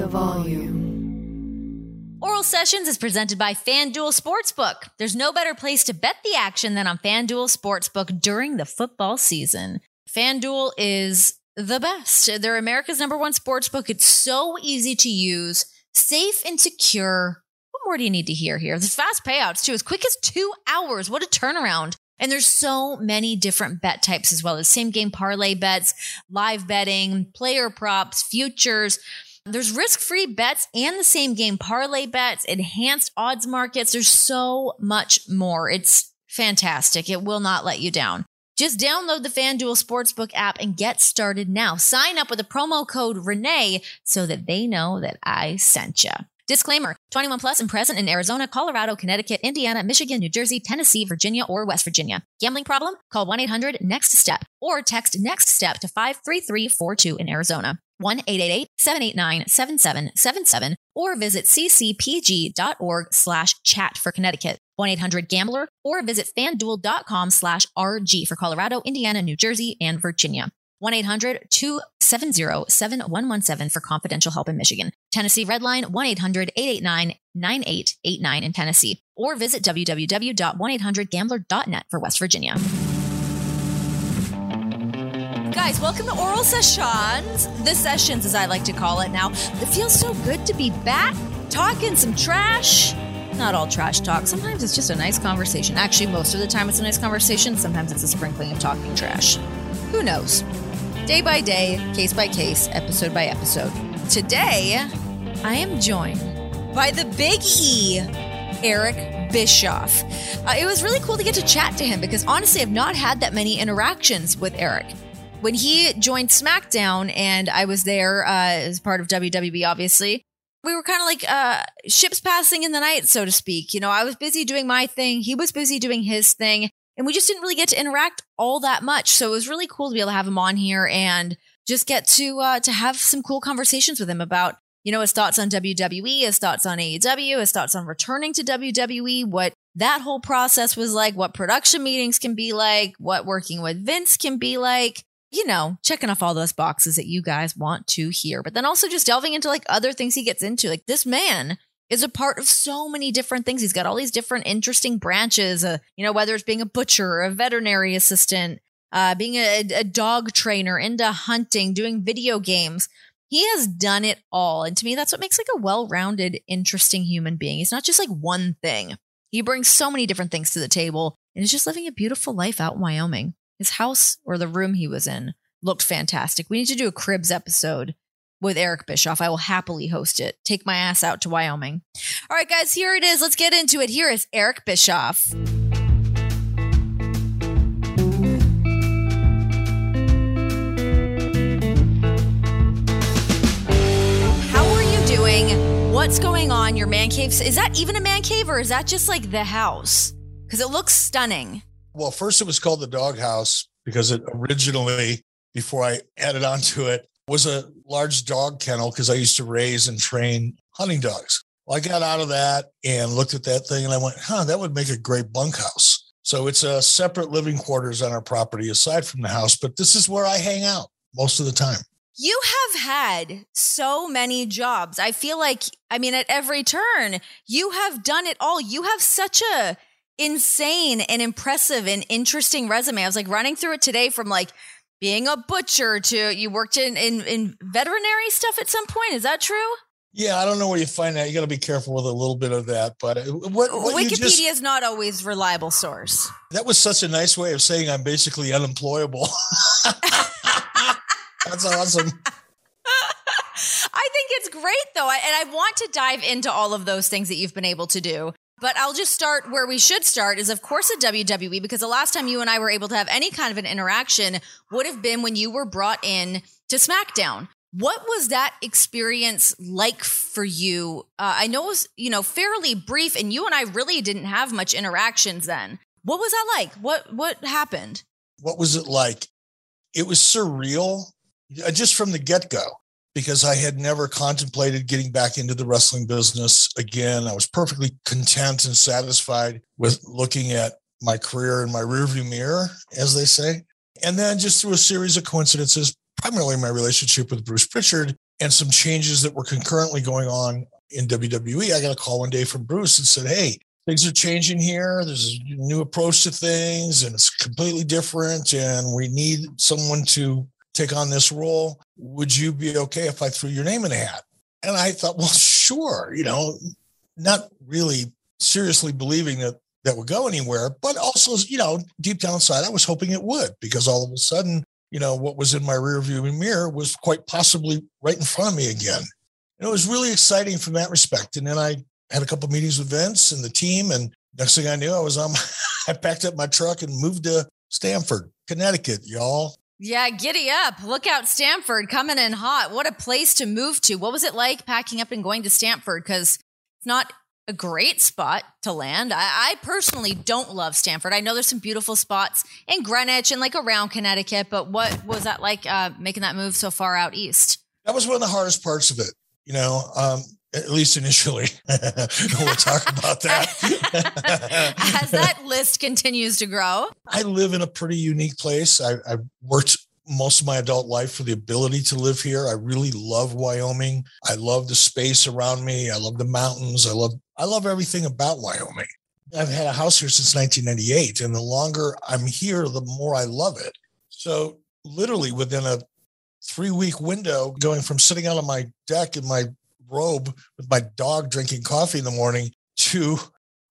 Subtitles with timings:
[0.00, 0.80] the volume.
[2.22, 4.88] Oral Sessions is presented by FanDuel Sportsbook.
[4.98, 9.18] There's no better place to bet the action than on FanDuel Sportsbook during the football
[9.18, 9.80] season.
[10.08, 12.40] FanDuel is the best.
[12.40, 13.90] They're America's number one sportsbook.
[13.90, 17.42] It's so easy to use, safe and secure.
[17.70, 18.78] What more do you need to hear here?
[18.78, 21.10] There's fast payouts too, as quick as two hours.
[21.10, 21.96] What a turnaround.
[22.18, 25.92] And there's so many different bet types as well as same game parlay bets,
[26.30, 28.98] live betting, player props, futures.
[29.50, 33.92] There's risk free bets and the same game parlay bets, enhanced odds markets.
[33.92, 35.68] There's so much more.
[35.68, 37.10] It's fantastic.
[37.10, 38.24] It will not let you down.
[38.56, 41.76] Just download the FanDuel Sportsbook app and get started now.
[41.76, 46.10] Sign up with the promo code Renee so that they know that I sent you.
[46.46, 51.44] Disclaimer 21 plus and present in Arizona, Colorado, Connecticut, Indiana, Michigan, New Jersey, Tennessee, Virginia,
[51.44, 52.22] or West Virginia.
[52.40, 52.96] Gambling problem?
[53.10, 57.78] Call 1 800 NEXT STEP or text NEXT STEP to 53342 in Arizona.
[58.00, 64.58] 1 888 789 7777 or visit ccpg.org slash chat for Connecticut.
[64.80, 70.50] 1-800-GAMBLER or visit fanduel.com slash RG for Colorado, Indiana, New Jersey, and Virginia.
[70.82, 74.90] 1-800-270-7117 for confidential help in Michigan.
[75.12, 75.84] Tennessee Redline
[77.36, 82.54] 1-800-889-9889 in Tennessee or visit www.1800gambler.net for West Virginia.
[85.52, 87.48] Guys, welcome to Oral Sessions.
[87.64, 89.30] The sessions, as I like to call it now.
[89.30, 91.16] It feels so good to be back
[91.48, 92.94] talking some trash.
[93.34, 94.28] Not all trash talk.
[94.28, 95.76] Sometimes it's just a nice conversation.
[95.76, 97.56] Actually, most of the time it's a nice conversation.
[97.56, 99.38] Sometimes it's a sprinkling of talking trash.
[99.90, 100.42] Who knows?
[101.06, 103.72] Day by day, case by case, episode by episode.
[104.08, 104.76] Today,
[105.42, 106.20] I am joined
[106.76, 107.98] by the Big E,
[108.62, 110.04] Eric Bischoff.
[110.46, 112.94] Uh, it was really cool to get to chat to him because honestly, I've not
[112.94, 114.86] had that many interactions with Eric.
[115.40, 120.22] When he joined SmackDown and I was there uh, as part of WWE, obviously,
[120.62, 123.72] we were kind of like uh, ships passing in the night, so to speak.
[123.72, 127.06] You know, I was busy doing my thing, he was busy doing his thing, and
[127.06, 129.08] we just didn't really get to interact all that much.
[129.08, 131.86] So it was really cool to be able to have him on here and just
[131.86, 135.38] get to uh, to have some cool conversations with him about you know his thoughts
[135.38, 140.20] on WWE, his thoughts on AEW, his thoughts on returning to WWE, what that whole
[140.20, 144.58] process was like, what production meetings can be like, what working with Vince can be
[144.58, 148.54] like you know, checking off all those boxes that you guys want to hear, but
[148.54, 150.68] then also just delving into like other things he gets into.
[150.68, 151.58] Like this man
[151.88, 153.60] is a part of so many different things.
[153.60, 157.20] He's got all these different interesting branches, uh, you know, whether it's being a butcher,
[157.20, 158.60] a veterinary assistant,
[158.92, 162.88] uh, being a, a dog trainer, into hunting, doing video games.
[163.28, 164.64] He has done it all.
[164.64, 167.58] And to me, that's what makes like a well rounded, interesting human being.
[167.58, 168.96] He's not just like one thing.
[169.30, 172.34] He brings so many different things to the table and is just living a beautiful
[172.34, 173.34] life out in Wyoming.
[173.60, 176.46] His house or the room he was in looked fantastic.
[176.48, 177.94] We need to do a Cribs episode
[178.40, 179.20] with Eric Bischoff.
[179.20, 180.38] I will happily host it.
[180.46, 181.82] Take my ass out to Wyoming.
[182.30, 183.20] All right, guys, here it is.
[183.20, 183.90] Let's get into it.
[183.90, 185.26] Here is Eric Bischoff.
[194.52, 195.92] How are you doing?
[195.92, 196.78] What's going on?
[196.78, 197.38] Your man cave?
[197.42, 200.14] Is that even a man cave or is that just like the house?
[200.46, 201.62] Because it looks stunning.
[201.92, 205.24] Well, first it was called the doghouse because it originally,
[205.54, 209.44] before I added on to it, was a large dog kennel because I used to
[209.44, 211.44] raise and train hunting dogs.
[211.66, 214.44] Well, I got out of that and looked at that thing and I went, huh,
[214.44, 216.12] that would make a great bunkhouse.
[216.22, 219.94] So it's a separate living quarters on our property aside from the house, but this
[219.94, 221.80] is where I hang out most of the time.
[222.16, 224.98] You have had so many jobs.
[224.98, 228.60] I feel like, I mean, at every turn, you have done it all.
[228.60, 229.76] You have such a
[230.20, 233.02] insane and impressive and interesting resume.
[233.02, 234.50] I was like running through it today from like
[235.00, 239.14] being a butcher to you worked in, in, in veterinary stuff at some point.
[239.14, 239.56] Is that true?
[240.12, 241.28] Yeah, I don't know where you find that.
[241.28, 242.96] You got to be careful with a little bit of that.
[243.00, 246.28] But uh, what, what Wikipedia just, is not always reliable source.
[246.50, 249.28] That was such a nice way of saying I'm basically unemployable.
[251.46, 252.10] That's awesome.
[253.92, 255.08] I think it's great though.
[255.08, 257.86] I, and I want to dive into all of those things that you've been able
[257.88, 258.32] to do.
[258.60, 261.86] But I'll just start where we should start is of course at WWE because the
[261.86, 264.38] last time you and I were able to have any kind of an interaction
[264.70, 267.48] would have been when you were brought in to SmackDown.
[267.72, 271.06] What was that experience like for you?
[271.18, 274.24] Uh, I know it was, you know, fairly brief and you and I really didn't
[274.24, 275.78] have much interactions then.
[276.02, 276.72] What was that like?
[276.74, 278.02] What what happened?
[278.40, 279.28] What was it like?
[279.94, 281.04] It was surreal
[281.64, 282.64] uh, just from the get-go
[283.14, 287.26] because I had never contemplated getting back into the wrestling business again.
[287.26, 292.66] I was perfectly content and satisfied with looking at my career in my rearview mirror,
[292.96, 293.62] as they say.
[294.04, 298.52] And then just through a series of coincidences, primarily my relationship with Bruce Pritchard and
[298.52, 302.44] some changes that were concurrently going on in WWE, I got a call one day
[302.44, 305.02] from Bruce and said, Hey, things are changing here.
[305.04, 308.52] There's a new approach to things and it's completely different.
[308.52, 310.46] And we need someone to
[310.80, 311.80] take on this role.
[311.96, 314.22] Would you be okay if I threw your name in a hat?
[314.62, 316.58] And I thought, well, sure, you know,
[317.16, 322.34] not really seriously believing that that would go anywhere, but also, you know, deep down
[322.34, 325.54] inside, I was hoping it would because all of a sudden, you know, what was
[325.54, 329.02] in my rearview mirror was quite possibly right in front of me again.
[329.58, 331.36] And it was really exciting from that respect.
[331.36, 331.76] And then I
[332.10, 335.00] had a couple meetings with Vince and the team, and next thing I knew, I
[335.00, 335.30] was on.
[335.88, 339.54] I packed up my truck and moved to Stamford, Connecticut, y'all.
[339.82, 340.82] Yeah, giddy up.
[340.84, 342.70] Look out, Stamford coming in hot.
[342.70, 343.94] What a place to move to.
[343.94, 346.02] What was it like packing up and going to Stamford?
[346.04, 346.38] Because
[346.78, 347.10] it's not
[347.48, 349.10] a great spot to land.
[349.10, 351.14] I, I, personally don't love Stamford.
[351.14, 355.24] I know there's some beautiful spots in Greenwich and like around Connecticut, but what was
[355.24, 357.58] that like uh, making that move so far out east?
[357.86, 359.12] That was one of the hardest parts of it.
[359.46, 360.22] You know, um,
[360.54, 361.46] at least initially.
[361.68, 363.46] we'll talk about that.
[365.02, 366.86] As that list continues to grow.
[367.06, 368.80] I live in a pretty unique place.
[368.80, 369.76] I, I worked
[370.08, 372.48] most of my adult life for the ability to live here.
[372.48, 374.04] I really love Wyoming.
[374.28, 375.90] I love the space around me.
[375.90, 376.86] I love the mountains.
[376.86, 378.86] I love I love everything about Wyoming.
[379.38, 383.24] I've had a house here since 1998 and the longer I'm here the more I
[383.24, 383.72] love it.
[384.08, 385.78] So literally within a
[386.42, 389.44] 3 week window going from sitting out on my deck in my
[389.90, 393.18] robe with my dog drinking coffee in the morning to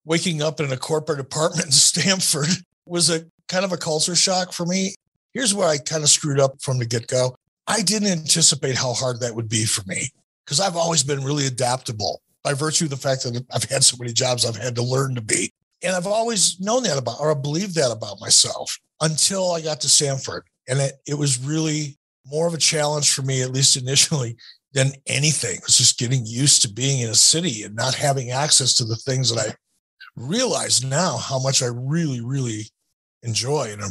[0.06, 2.50] waking up in a corporate apartment in Stamford
[2.86, 4.96] was a kind of a culture shock for me.
[5.34, 7.36] Here's where I kind of screwed up from the get go.
[7.68, 10.10] I didn't anticipate how hard that would be for me
[10.46, 13.98] because I've always been really adaptable by virtue of the fact that I've had so
[14.00, 15.52] many jobs I've had to learn to be.
[15.84, 19.90] And I've always known that about, or believed that about myself until I got to
[19.90, 20.44] Stamford.
[20.68, 24.36] And it, it was really more of a challenge for me, at least initially,
[24.74, 25.56] than anything.
[25.58, 28.86] It was just getting used to being in a city and not having access to
[28.86, 29.56] the things that I
[30.16, 32.66] realize now how much I really, really
[33.24, 33.82] enjoy and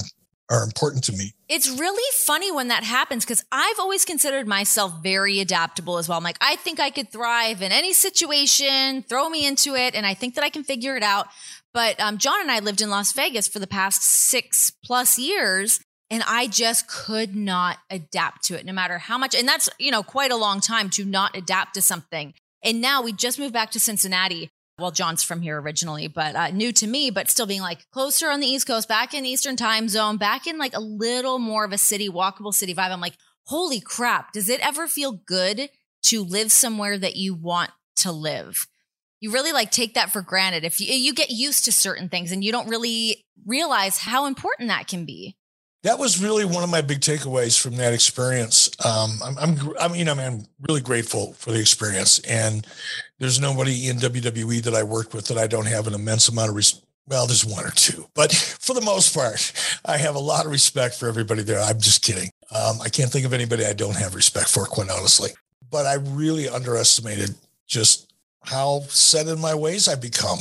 [0.51, 1.33] are important to me.
[1.49, 6.17] It's really funny when that happens because I've always considered myself very adaptable as well.
[6.17, 10.07] I'm like, I think I could thrive in any situation, throw me into it, and
[10.07, 11.27] I think that I can figure it out.
[11.75, 15.81] But um, John and I lived in Las Vegas for the past six plus years.
[16.11, 19.35] And I just could not adapt to it no matter how much.
[19.35, 22.35] And that's, you know, quite a long time to not adapt to something.
[22.65, 24.51] And now we just moved back to Cincinnati.
[24.79, 28.31] Well, John's from here originally, but uh, new to me, but still being like closer
[28.31, 31.65] on the East Coast, back in Eastern time zone, back in like a little more
[31.65, 32.91] of a city, walkable city vibe.
[32.91, 33.17] I'm like,
[33.47, 34.33] holy crap.
[34.33, 35.69] Does it ever feel good
[36.05, 38.69] to live somewhere that you want to live?
[39.21, 40.65] You really like take that for granted.
[40.65, 44.69] If you, you get used to certain things and you don't really realize how important
[44.69, 45.37] that can be
[45.89, 48.69] that was really one of my big takeaways from that experience.
[48.85, 52.67] Um, I'm, I'm, I mean, I'm really grateful for the experience, and
[53.19, 56.51] there's nobody in WWE that I worked with that I don't have an immense amount
[56.51, 56.85] of respect.
[57.07, 58.31] Well, there's one or two, but
[58.61, 59.51] for the most part,
[59.87, 61.59] I have a lot of respect for everybody there.
[61.59, 62.29] I'm just kidding.
[62.55, 65.31] Um, I can't think of anybody I don't have respect for, quite honestly.
[65.71, 67.35] But I really underestimated
[67.67, 68.13] just
[68.43, 70.39] how set in my ways I've become.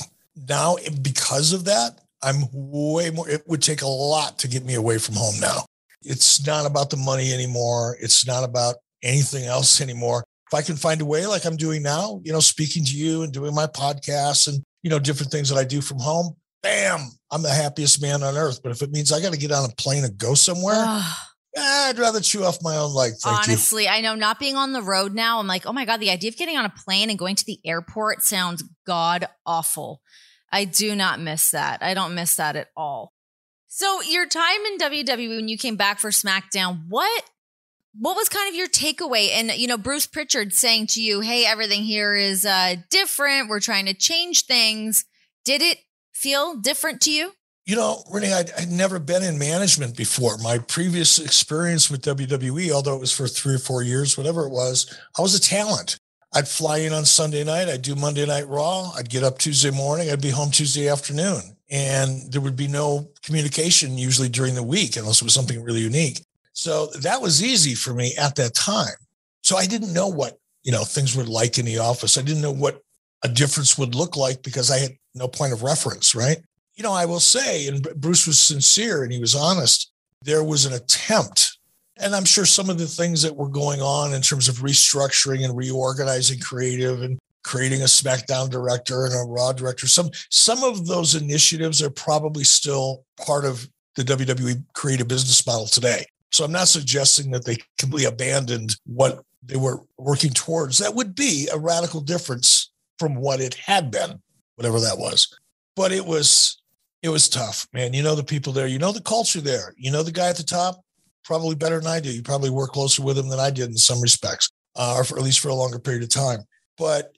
[0.49, 4.75] Now, because of that, I'm way more, it would take a lot to get me
[4.75, 5.65] away from home now.
[6.01, 7.97] It's not about the money anymore.
[7.99, 10.23] It's not about anything else anymore.
[10.51, 13.23] If I can find a way like I'm doing now, you know, speaking to you
[13.23, 17.01] and doing my podcasts and, you know, different things that I do from home, bam,
[17.31, 18.61] I'm the happiest man on earth.
[18.63, 20.75] But if it means I got to get on a plane and go somewhere,
[21.55, 23.13] eh, I'd rather chew off my own leg.
[23.25, 23.89] Honestly, you.
[23.89, 26.29] I know not being on the road now, I'm like, oh my God, the idea
[26.29, 30.01] of getting on a plane and going to the airport sounds god awful.
[30.51, 31.81] I do not miss that.
[31.81, 33.13] I don't miss that at all.
[33.67, 37.23] So your time in WWE when you came back for SmackDown, what
[37.99, 39.29] what was kind of your takeaway?
[39.33, 43.49] And you know, Bruce Pritchard saying to you, "Hey, everything here is uh, different.
[43.49, 45.05] We're trying to change things."
[45.43, 45.79] Did it
[46.13, 47.33] feel different to you?
[47.65, 50.37] You know, Renee, I'd, I'd, never been in management before.
[50.37, 54.51] My previous experience with WWE, although it was for three or four years, whatever it
[54.51, 55.99] was, I was a talent.
[56.33, 57.69] I'd fly in on Sunday night.
[57.69, 58.91] I'd do Monday Night Raw.
[58.95, 60.09] I'd get up Tuesday morning.
[60.09, 61.41] I'd be home Tuesday afternoon.
[61.69, 65.81] And there would be no communication usually during the week unless it was something really
[65.81, 66.21] unique.
[66.53, 68.95] So that was easy for me at that time.
[69.43, 72.17] So I didn't know what, you know, things were like in the office.
[72.17, 72.81] I didn't know what
[73.23, 76.37] a difference would look like because I had no point of reference, right?
[76.75, 79.91] You know, I will say, and Bruce was sincere and he was honest,
[80.21, 81.56] there was an attempt
[81.99, 85.43] and I'm sure some of the things that were going on in terms of restructuring
[85.43, 90.85] and reorganizing creative and creating a SmackDown director and a Raw director, some some of
[90.87, 96.05] those initiatives are probably still part of the WWE creative business model today.
[96.31, 101.15] So I'm not suggesting that they completely abandoned what they were working towards that would
[101.15, 104.21] be a radical difference from what it had been,
[104.55, 105.33] whatever that was.
[105.75, 106.61] But it was
[107.01, 107.93] it was tough, man.
[107.93, 110.37] You know the people there, you know the culture there, you know the guy at
[110.37, 110.81] the top,
[111.27, 112.09] probably better than I do.
[112.09, 115.17] You probably work closer with him than I did in some respects, uh, or for,
[115.17, 116.39] at least for a longer period of time.
[116.77, 117.15] But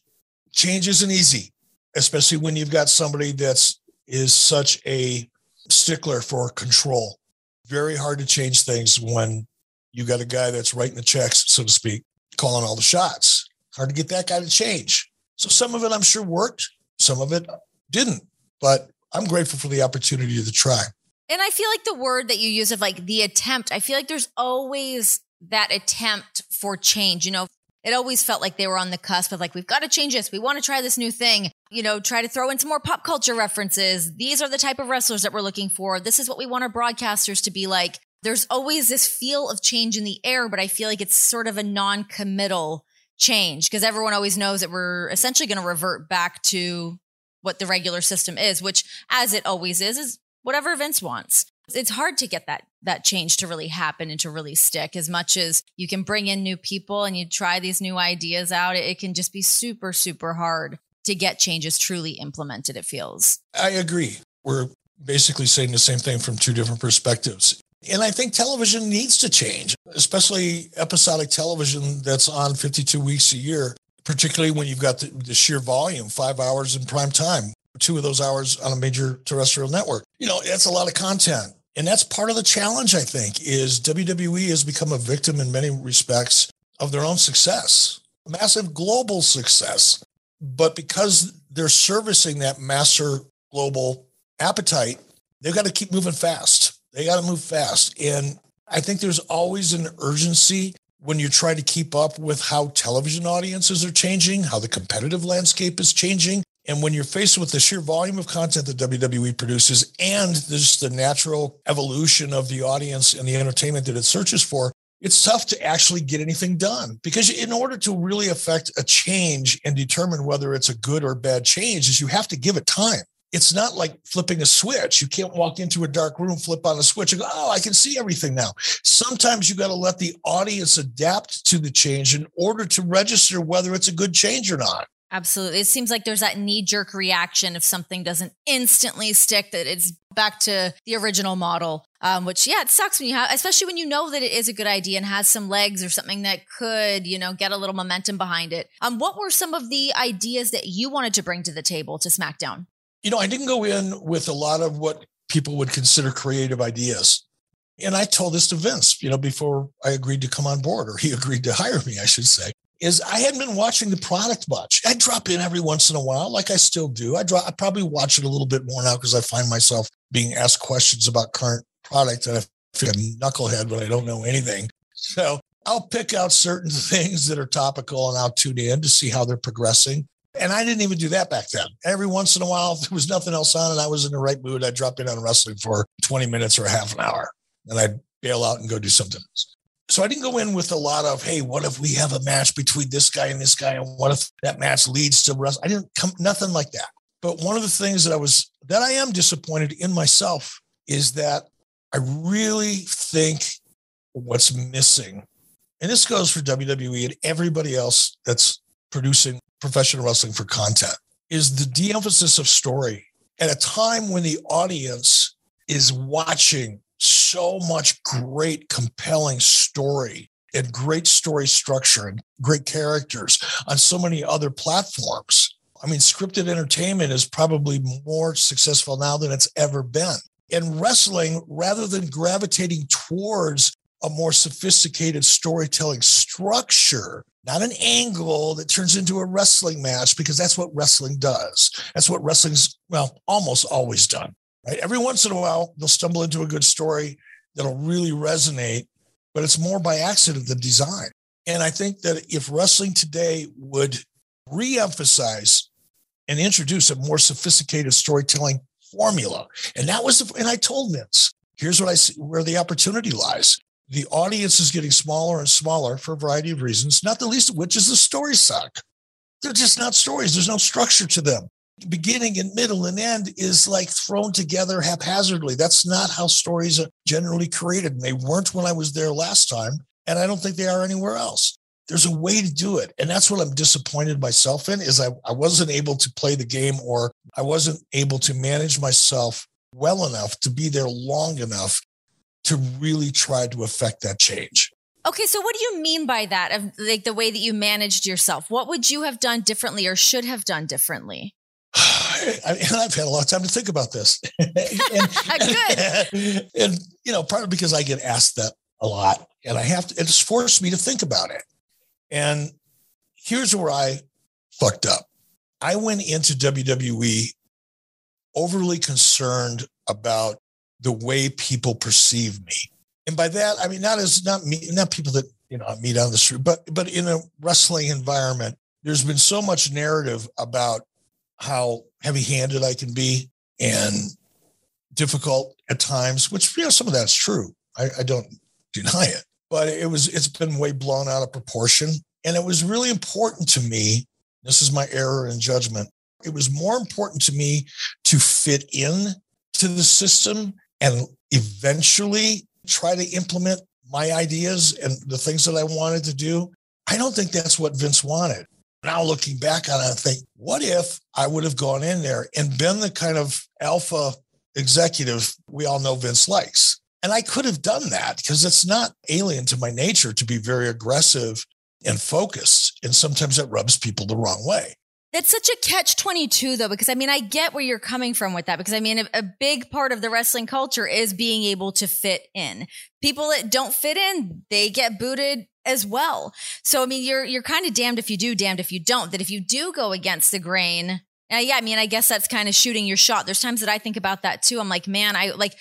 [0.51, 1.53] change isn't easy,
[1.95, 5.29] especially when you've got somebody that's is such a
[5.69, 7.19] stickler for control.
[7.67, 9.45] Very hard to change things when
[9.91, 12.03] you got a guy that's writing the checks, so to speak,
[12.37, 13.47] calling all the shots.
[13.75, 15.11] Hard to get that guy to change.
[15.35, 17.47] So some of it I'm sure worked, some of it
[17.91, 18.23] didn't,
[18.59, 20.81] but I'm grateful for the opportunity to try.
[21.29, 23.95] And I feel like the word that you use of like the attempt, I feel
[23.95, 27.25] like there's always that attempt for change.
[27.25, 27.47] You know,
[27.83, 30.13] it always felt like they were on the cusp of like, we've got to change
[30.13, 30.31] this.
[30.31, 31.51] We want to try this new thing.
[31.69, 34.15] You know, try to throw in some more pop culture references.
[34.15, 35.99] These are the type of wrestlers that we're looking for.
[35.99, 37.99] This is what we want our broadcasters to be like.
[38.21, 41.47] There's always this feel of change in the air, but I feel like it's sort
[41.47, 42.85] of a non committal
[43.17, 46.99] change because everyone always knows that we're essentially going to revert back to
[47.41, 51.45] what the regular system is, which as it always is, is whatever Vince wants.
[51.73, 55.09] It's hard to get that that change to really happen and to really stick as
[55.09, 58.75] much as you can bring in new people and you try these new ideas out.
[58.75, 63.39] It, it can just be super, super hard to get changes truly implemented, it feels.
[63.59, 64.17] I agree.
[64.43, 64.69] We're
[65.03, 67.61] basically saying the same thing from two different perspectives.
[67.91, 73.37] And I think television needs to change, especially episodic television that's on 52 weeks a
[73.37, 77.97] year, particularly when you've got the, the sheer volume, five hours in prime time, two
[77.97, 80.03] of those hours on a major terrestrial network.
[80.19, 81.53] You know, that's a lot of content.
[81.75, 85.51] And that's part of the challenge, I think, is WWE has become a victim in
[85.51, 90.03] many respects of their own success, massive global success.
[90.41, 93.19] But because they're servicing that master
[93.51, 94.07] global
[94.39, 94.99] appetite,
[95.41, 96.79] they've got to keep moving fast.
[96.93, 97.99] They got to move fast.
[98.01, 102.69] And I think there's always an urgency when you try to keep up with how
[102.69, 106.43] television audiences are changing, how the competitive landscape is changing.
[106.69, 110.81] And when you're faced with the sheer volume of content that WWE produces and just
[110.81, 114.71] the natural evolution of the audience and the entertainment that it searches for,
[115.01, 119.59] it's tough to actually get anything done because in order to really affect a change
[119.65, 122.67] and determine whether it's a good or bad change is you have to give it
[122.67, 125.01] time it's not like flipping a switch.
[125.01, 127.59] You can't walk into a dark room, flip on a switch, and go, oh, I
[127.59, 128.53] can see everything now.
[128.83, 133.39] Sometimes you got to let the audience adapt to the change in order to register
[133.39, 134.87] whether it's a good change or not.
[135.11, 135.59] Absolutely.
[135.59, 139.93] It seems like there's that knee jerk reaction if something doesn't instantly stick, that it's
[140.13, 141.85] back to the original model.
[142.01, 144.47] Um, which, yeah, it sucks when you have, especially when you know that it is
[144.47, 147.57] a good idea and has some legs or something that could, you know, get a
[147.57, 148.69] little momentum behind it.
[148.81, 151.99] Um, what were some of the ideas that you wanted to bring to the table
[151.99, 152.67] to SmackDown?
[153.03, 156.61] you know, I didn't go in with a lot of what people would consider creative
[156.61, 157.25] ideas.
[157.81, 160.89] And I told this to Vince, you know, before I agreed to come on board,
[160.89, 163.97] or he agreed to hire me, I should say, is I hadn't been watching the
[163.97, 164.81] product much.
[164.85, 167.15] I drop in every once in a while, like I still do.
[167.15, 169.87] I drop, I probably watch it a little bit more now because I find myself
[170.11, 172.41] being asked questions about current product and I
[172.73, 174.69] feel like a knucklehead when I don't know anything.
[174.93, 179.09] So I'll pick out certain things that are topical and I'll tune in to see
[179.09, 180.07] how they're progressing.
[180.39, 181.67] And I didn't even do that back then.
[181.83, 184.11] Every once in a while, if there was nothing else on and I was in
[184.11, 187.29] the right mood, I'd drop in on wrestling for 20 minutes or half an hour
[187.67, 189.55] and I'd bail out and go do something else.
[189.89, 192.21] So I didn't go in with a lot of, hey, what if we have a
[192.21, 193.73] match between this guy and this guy?
[193.73, 195.65] And what if that match leads to wrestling?
[195.65, 196.89] I didn't come, nothing like that.
[197.21, 201.13] But one of the things that I was, that I am disappointed in myself is
[201.13, 201.43] that
[201.91, 203.43] I really think
[204.13, 205.23] what's missing,
[205.81, 210.95] and this goes for WWE and everybody else that's producing professional wrestling for content
[211.29, 213.05] is the de-emphasis of story
[213.39, 215.35] at a time when the audience
[215.67, 223.77] is watching so much great compelling story and great story structure and great characters on
[223.77, 225.55] so many other platforms.
[225.83, 230.17] I mean scripted entertainment is probably more successful now than it's ever been.
[230.51, 238.69] And wrestling rather than gravitating towards a more sophisticated storytelling structure not an angle that
[238.69, 241.71] turns into a wrestling match because that's what wrestling does.
[241.93, 244.35] That's what wrestling's, well, almost always done,
[244.69, 244.79] right?
[244.79, 247.17] Every once in a while, they'll stumble into a good story
[247.55, 248.87] that'll really resonate,
[249.33, 251.09] but it's more by accident than design.
[251.47, 253.97] And I think that if wrestling today would
[254.49, 255.69] re-emphasize
[256.27, 258.59] and introduce a more sophisticated storytelling
[258.91, 262.57] formula, and that was, the, and I told Vince, here's what I see where the
[262.57, 263.57] opportunity lies
[263.89, 267.49] the audience is getting smaller and smaller for a variety of reasons, not the least
[267.49, 268.79] of which is the stories suck.
[269.41, 270.35] They're just not stories.
[270.35, 271.47] There's no structure to them.
[271.87, 275.55] Beginning and middle and end is like thrown together haphazardly.
[275.55, 277.93] That's not how stories are generally created.
[277.93, 279.73] And they weren't when I was there last time.
[280.07, 281.57] And I don't think they are anywhere else.
[281.89, 282.93] there's a way to do it.
[282.99, 286.45] And that's what I'm disappointed myself in is I, I wasn't able to play the
[286.45, 291.81] game or I wasn't able to manage myself well enough to be there long enough
[292.45, 294.71] to really try to affect that change.
[295.05, 296.51] Okay, so what do you mean by that?
[296.51, 298.51] Of like the way that you managed yourself?
[298.51, 301.33] What would you have done differently or should have done differently?
[301.75, 304.21] I mean, I've had a lot of time to think about this.
[304.39, 304.53] and,
[306.11, 306.49] Good.
[306.55, 309.95] And, you know, partly because I get asked that a lot and I have to,
[309.97, 311.43] it's forced me to think about it.
[312.11, 312.51] And
[313.15, 313.99] here's where I
[314.51, 315.05] fucked up.
[315.61, 317.33] I went into WWE
[318.35, 320.37] overly concerned about
[320.79, 322.53] the way people perceive me.
[323.05, 325.75] And by that, I mean, not as not me, not people that, you know, I
[325.79, 330.27] meet on the street, but, but in a wrestling environment, there's been so much narrative
[330.37, 330.81] about
[331.39, 333.29] how heavy handed I can be
[333.59, 333.95] and
[334.93, 337.53] difficult at times, which, you know, some of that's true.
[337.77, 338.27] I, I don't
[338.73, 341.89] deny it, but it was, it's been way blown out of proportion.
[342.25, 344.05] And it was really important to me.
[344.43, 345.89] This is my error in judgment.
[346.25, 347.65] It was more important to me
[348.05, 349.07] to fit in
[349.53, 355.63] to the system and eventually try to implement my ideas and the things that I
[355.63, 356.51] wanted to do.
[356.87, 358.45] I don't think that's what Vince wanted.
[358.83, 362.27] Now looking back on it, I think, what if I would have gone in there
[362.35, 364.13] and been the kind of alpha
[364.55, 366.79] executive we all know Vince likes?
[367.03, 370.37] And I could have done that because it's not alien to my nature to be
[370.37, 371.45] very aggressive
[371.85, 372.77] and focused.
[372.83, 374.73] And sometimes that rubs people the wrong way.
[375.11, 378.33] That's such a catch 22 though, because I mean, I get where you're coming from
[378.33, 381.43] with that, because I mean, a, a, big part of the wrestling culture is being
[381.45, 382.67] able to fit in.
[383.01, 386.33] People that don't fit in, they get booted as well.
[386.63, 389.11] So, I mean, you're, you're kind of damned if you do, damned if you don't,
[389.11, 391.01] that if you do go against the grain,
[391.31, 393.25] uh, yeah, I mean, I guess that's kind of shooting your shot.
[393.25, 394.59] There's times that I think about that too.
[394.59, 395.53] I'm like, man, I like,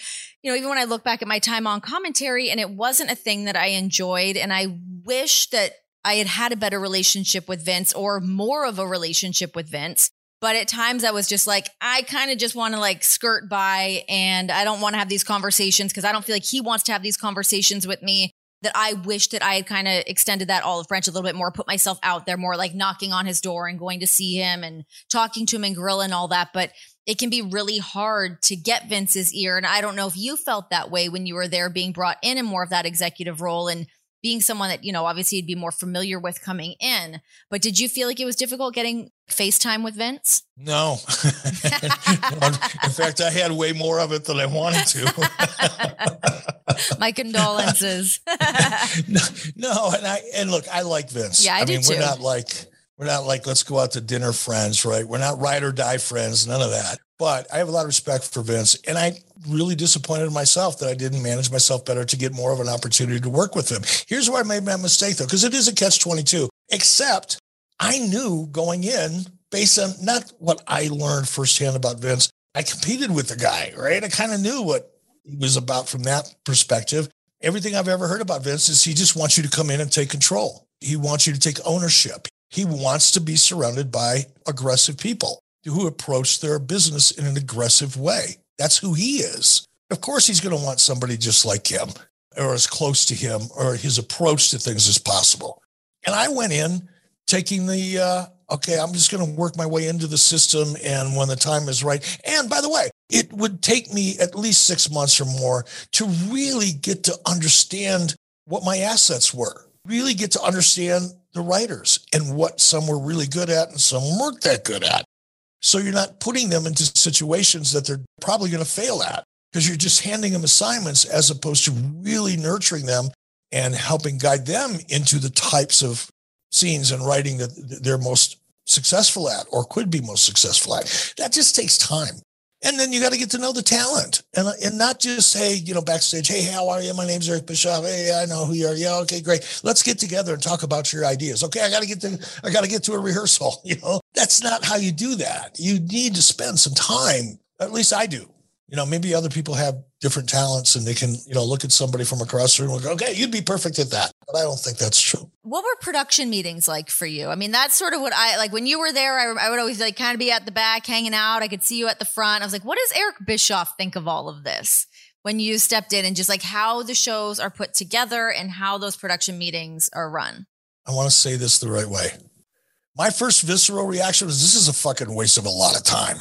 [0.43, 3.11] you know, even when I look back at my time on commentary and it wasn't
[3.11, 5.73] a thing that I enjoyed and I wish that
[6.05, 10.11] I had had a better relationship with Vince or more of a relationship with Vince.
[10.41, 13.49] But at times I was just like, I kind of just want to like skirt
[13.49, 16.61] by and I don't want to have these conversations because I don't feel like he
[16.61, 18.31] wants to have these conversations with me.
[18.63, 21.37] That I wish that I had kind of extended that olive branch a little bit
[21.37, 24.35] more, put myself out there more, like knocking on his door and going to see
[24.35, 26.49] him and talking to him and grill and all that.
[26.53, 26.73] But
[27.07, 29.57] it can be really hard to get Vince's ear.
[29.57, 32.19] And I don't know if you felt that way when you were there being brought
[32.23, 33.87] in in more of that executive role and
[34.23, 37.21] being someone that, you know, obviously you'd be more familiar with coming in.
[37.51, 40.43] But did you feel like it was difficult getting FaceTime with Vince?
[40.57, 40.99] No.
[41.25, 45.31] in fact, I had way more of it than I wanted to.
[47.01, 48.21] My condolences.
[49.09, 49.21] no,
[49.57, 51.45] no, and I and look, I like Vince.
[51.45, 51.95] Yeah, I, I do mean, too.
[51.95, 52.49] we're not like
[52.97, 55.07] we're not like let's go out to dinner friends, right?
[55.07, 56.99] We're not ride or die friends, none of that.
[57.19, 60.79] But I have a lot of respect for Vince, and I really disappointed in myself
[60.79, 63.71] that I didn't manage myself better to get more of an opportunity to work with
[63.71, 63.83] him.
[64.09, 67.39] Here's where I made my mistake, though, because it is a catch 22, except
[67.81, 72.31] I knew going in based on not what I learned firsthand about Vince.
[72.55, 74.03] I competed with the guy, right?
[74.03, 74.98] I kind of knew what
[75.29, 77.09] he was about from that perspective.
[77.43, 79.93] Everything I've ever heard about Vince is he just wants you to come in and
[79.93, 80.67] take control.
[80.81, 82.27] He wants you to take ownership.
[82.51, 87.97] He wants to be surrounded by aggressive people who approach their business in an aggressive
[87.97, 88.39] way.
[88.59, 89.67] That's who he is.
[89.91, 91.89] Of course, he's going to want somebody just like him
[92.37, 95.63] or as close to him or his approach to things as possible.
[96.07, 96.89] And I went in
[97.27, 100.75] taking the, uh, okay, I'm just going to work my way into the system.
[100.83, 104.35] And when the time is right, and by the way, it would take me at
[104.35, 108.15] least six months or more to really get to understand
[108.47, 113.27] what my assets were, really get to understand the writers and what some were really
[113.27, 115.05] good at and some weren't that good at.
[115.61, 119.67] So you're not putting them into situations that they're probably going to fail at because
[119.67, 123.09] you're just handing them assignments as opposed to really nurturing them
[123.51, 126.09] and helping guide them into the types of
[126.53, 131.15] scenes and writing that they're most successful at or could be most successful at.
[131.17, 132.15] That just takes time.
[132.65, 135.55] And then you got to get to know the talent and, and not just say,
[135.55, 136.93] you know, backstage, hey, how are you?
[136.93, 137.85] My name's Eric Bischoff.
[137.85, 138.75] Hey, I know who you are.
[138.75, 139.61] Yeah, okay, great.
[139.63, 141.45] Let's get together and talk about your ideas.
[141.45, 143.63] Okay, I got to get to I got to get to a rehearsal.
[143.69, 145.57] You know, that's not how you do that.
[145.59, 147.39] You need to spend some time.
[147.61, 148.27] At least I do.
[148.69, 151.73] You know, maybe other people have different talents and they can, you know, look at
[151.73, 154.13] somebody from across the room and go, okay, you'd be perfect at that.
[154.27, 155.31] But I don't think that's true.
[155.43, 157.29] What were production meetings like for you?
[157.29, 159.19] I mean, that's sort of what I like when you were there.
[159.19, 161.43] I, I would always like kind of be at the back hanging out.
[161.43, 162.43] I could see you at the front.
[162.43, 164.87] I was like, what does Eric Bischoff think of all of this?
[165.23, 168.79] When you stepped in and just like how the shows are put together and how
[168.79, 170.47] those production meetings are run.
[170.87, 172.11] I want to say this the right way.
[172.97, 176.19] My first visceral reaction was this is a fucking waste of a lot of time.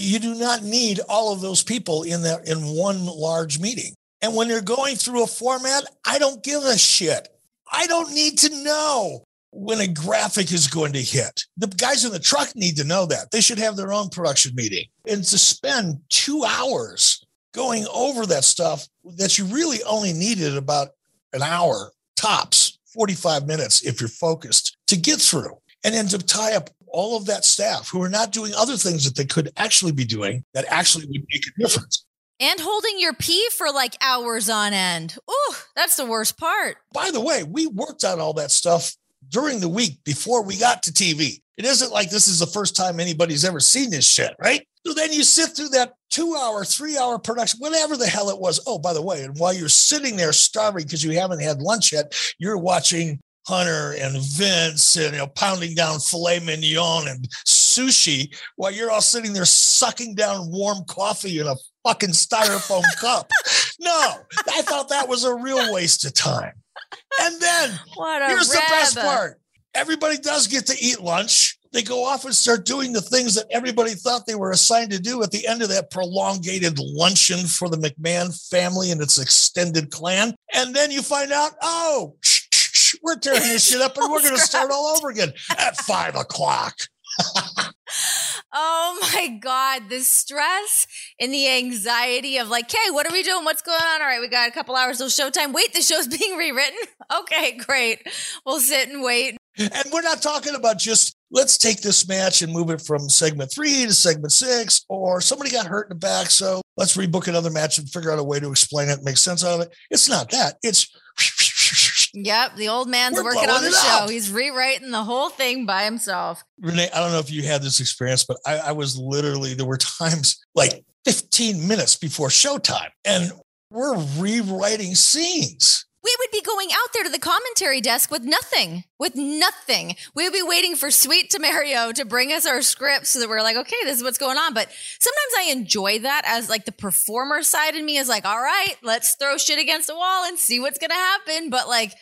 [0.00, 3.94] You do not need all of those people in that in one large meeting.
[4.20, 7.28] And when you're going through a format, I don't give a shit.
[7.70, 11.44] I don't need to know when a graphic is going to hit.
[11.56, 13.30] The guys in the truck need to know that.
[13.30, 14.86] They should have their own production meeting.
[15.06, 20.88] And to spend two hours going over that stuff that you really only needed about
[21.32, 25.56] an hour tops, 45 minutes if you're focused to get through.
[25.84, 29.04] And then to tie up all of that staff who are not doing other things
[29.04, 32.04] that they could actually be doing that actually would make a difference.
[32.40, 35.16] And holding your pee for like hours on end.
[35.28, 36.76] Ooh, that's the worst part.
[36.92, 38.94] By the way, we worked on all that stuff
[39.28, 41.40] during the week before we got to TV.
[41.56, 44.64] It isn't like this is the first time anybody's ever seen this shit, right?
[44.86, 48.38] So then you sit through that two hour, three hour production, whatever the hell it
[48.38, 48.60] was.
[48.66, 51.92] Oh, by the way, and while you're sitting there starving because you haven't had lunch
[51.92, 58.36] yet, you're watching Hunter and Vince and you know pounding down filet mignon and sushi
[58.56, 61.54] while you're all sitting there sucking down warm coffee in a
[61.86, 63.30] fucking styrofoam cup.
[63.80, 64.16] No,
[64.50, 66.52] I thought that was a real waste of time.
[67.22, 67.70] And then
[68.28, 69.40] here's the best part.
[69.74, 71.58] Everybody does get to eat lunch.
[71.72, 74.98] They go off and start doing the things that everybody thought they were assigned to
[74.98, 79.90] do at the end of that prolongated luncheon for the McMahon family and its extended
[79.90, 80.34] clan.
[80.54, 82.16] And then you find out, oh,
[83.02, 86.14] we're tearing this shit up and we're going to start all over again at five
[86.14, 86.74] o'clock.
[88.52, 89.88] oh my God.
[89.88, 90.86] The stress
[91.20, 93.44] and the anxiety of like, hey, what are we doing?
[93.44, 94.00] What's going on?
[94.00, 95.52] All right, we got a couple hours till showtime.
[95.52, 96.78] Wait, the show's being rewritten.
[97.20, 98.06] Okay, great.
[98.44, 99.36] We'll sit and wait.
[99.58, 103.52] And we're not talking about just let's take this match and move it from segment
[103.52, 106.30] three to segment six, or somebody got hurt in the back.
[106.30, 109.44] So let's rebook another match and figure out a way to explain it, make sense
[109.44, 109.74] out of it.
[109.90, 110.54] It's not that.
[110.62, 110.88] It's
[112.24, 114.04] Yep, the old man's We're working on the show.
[114.04, 114.10] Up.
[114.10, 116.44] He's rewriting the whole thing by himself.
[116.60, 119.66] Renee, I don't know if you had this experience, but I, I was literally there
[119.66, 123.32] were times like 15 minutes before showtime, and
[123.70, 128.84] we're rewriting scenes we would be going out there to the commentary desk with nothing,
[128.98, 129.96] with nothing.
[130.14, 133.42] We would be waiting for Sweet Tamario to bring us our scripts so that we're
[133.42, 134.54] like, okay, this is what's going on.
[134.54, 134.68] But
[135.00, 138.74] sometimes I enjoy that as like the performer side in me is like, all right,
[138.82, 141.50] let's throw shit against the wall and see what's going to happen.
[141.50, 141.92] But like,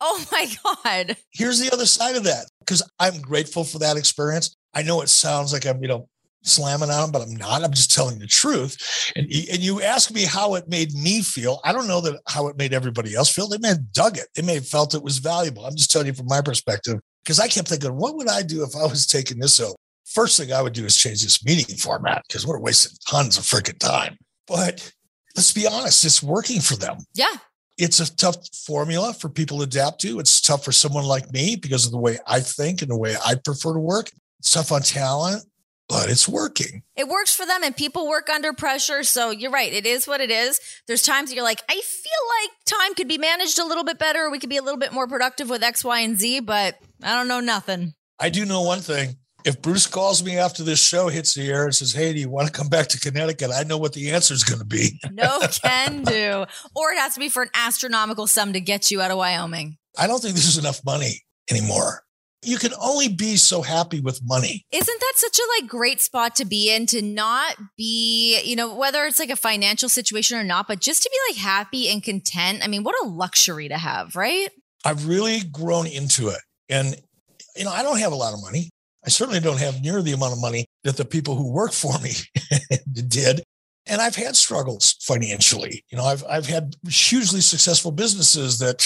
[0.00, 0.48] oh my
[0.84, 1.16] God.
[1.32, 4.56] Here's the other side of that because I'm grateful for that experience.
[4.74, 6.08] I know it sounds like I'm, you know,
[6.42, 7.64] slamming on them, but I'm not.
[7.64, 9.12] I'm just telling the truth.
[9.16, 11.60] And, and you ask me how it made me feel.
[11.64, 13.48] I don't know that how it made everybody else feel.
[13.48, 14.28] They may have dug it.
[14.34, 15.66] They may have felt it was valuable.
[15.66, 18.62] I'm just telling you from my perspective, because I kept thinking, what would I do
[18.62, 19.74] if I was taking this over?
[20.04, 23.44] First thing I would do is change this meeting format because we're wasting tons of
[23.44, 24.16] freaking time.
[24.46, 24.92] But
[25.34, 26.98] let's be honest, it's working for them.
[27.14, 27.34] Yeah.
[27.78, 30.18] It's a tough formula for people to adapt to.
[30.18, 33.16] It's tough for someone like me because of the way I think and the way
[33.24, 34.10] I prefer to work.
[34.38, 35.44] It's tough on talent
[35.88, 36.82] but it's working.
[36.96, 39.02] It works for them and people work under pressure.
[39.04, 39.72] So you're right.
[39.72, 40.60] It is what it is.
[40.86, 42.12] There's times you're like, I feel
[42.42, 44.30] like time could be managed a little bit better.
[44.30, 47.14] We could be a little bit more productive with X, Y, and Z, but I
[47.14, 47.94] don't know nothing.
[48.18, 49.16] I do know one thing.
[49.46, 52.28] If Bruce calls me after this show hits the air and says, Hey, do you
[52.28, 53.50] want to come back to Connecticut?
[53.54, 55.00] I know what the answer is going to be.
[55.12, 56.44] no can do.
[56.74, 59.78] Or it has to be for an astronomical sum to get you out of Wyoming.
[59.96, 62.02] I don't think this is enough money anymore
[62.46, 64.64] you can only be so happy with money.
[64.70, 68.74] Isn't that such a like great spot to be in to not be, you know,
[68.74, 72.02] whether it's like a financial situation or not, but just to be like happy and
[72.02, 72.60] content.
[72.62, 74.48] I mean, what a luxury to have, right?
[74.84, 76.40] I've really grown into it.
[76.68, 76.96] And
[77.56, 78.70] you know, I don't have a lot of money.
[79.06, 81.96] I certainly don't have near the amount of money that the people who work for
[82.00, 82.12] me
[83.08, 83.42] did.
[83.86, 85.84] And I've had struggles financially.
[85.90, 88.82] You know, I've I've had hugely successful businesses that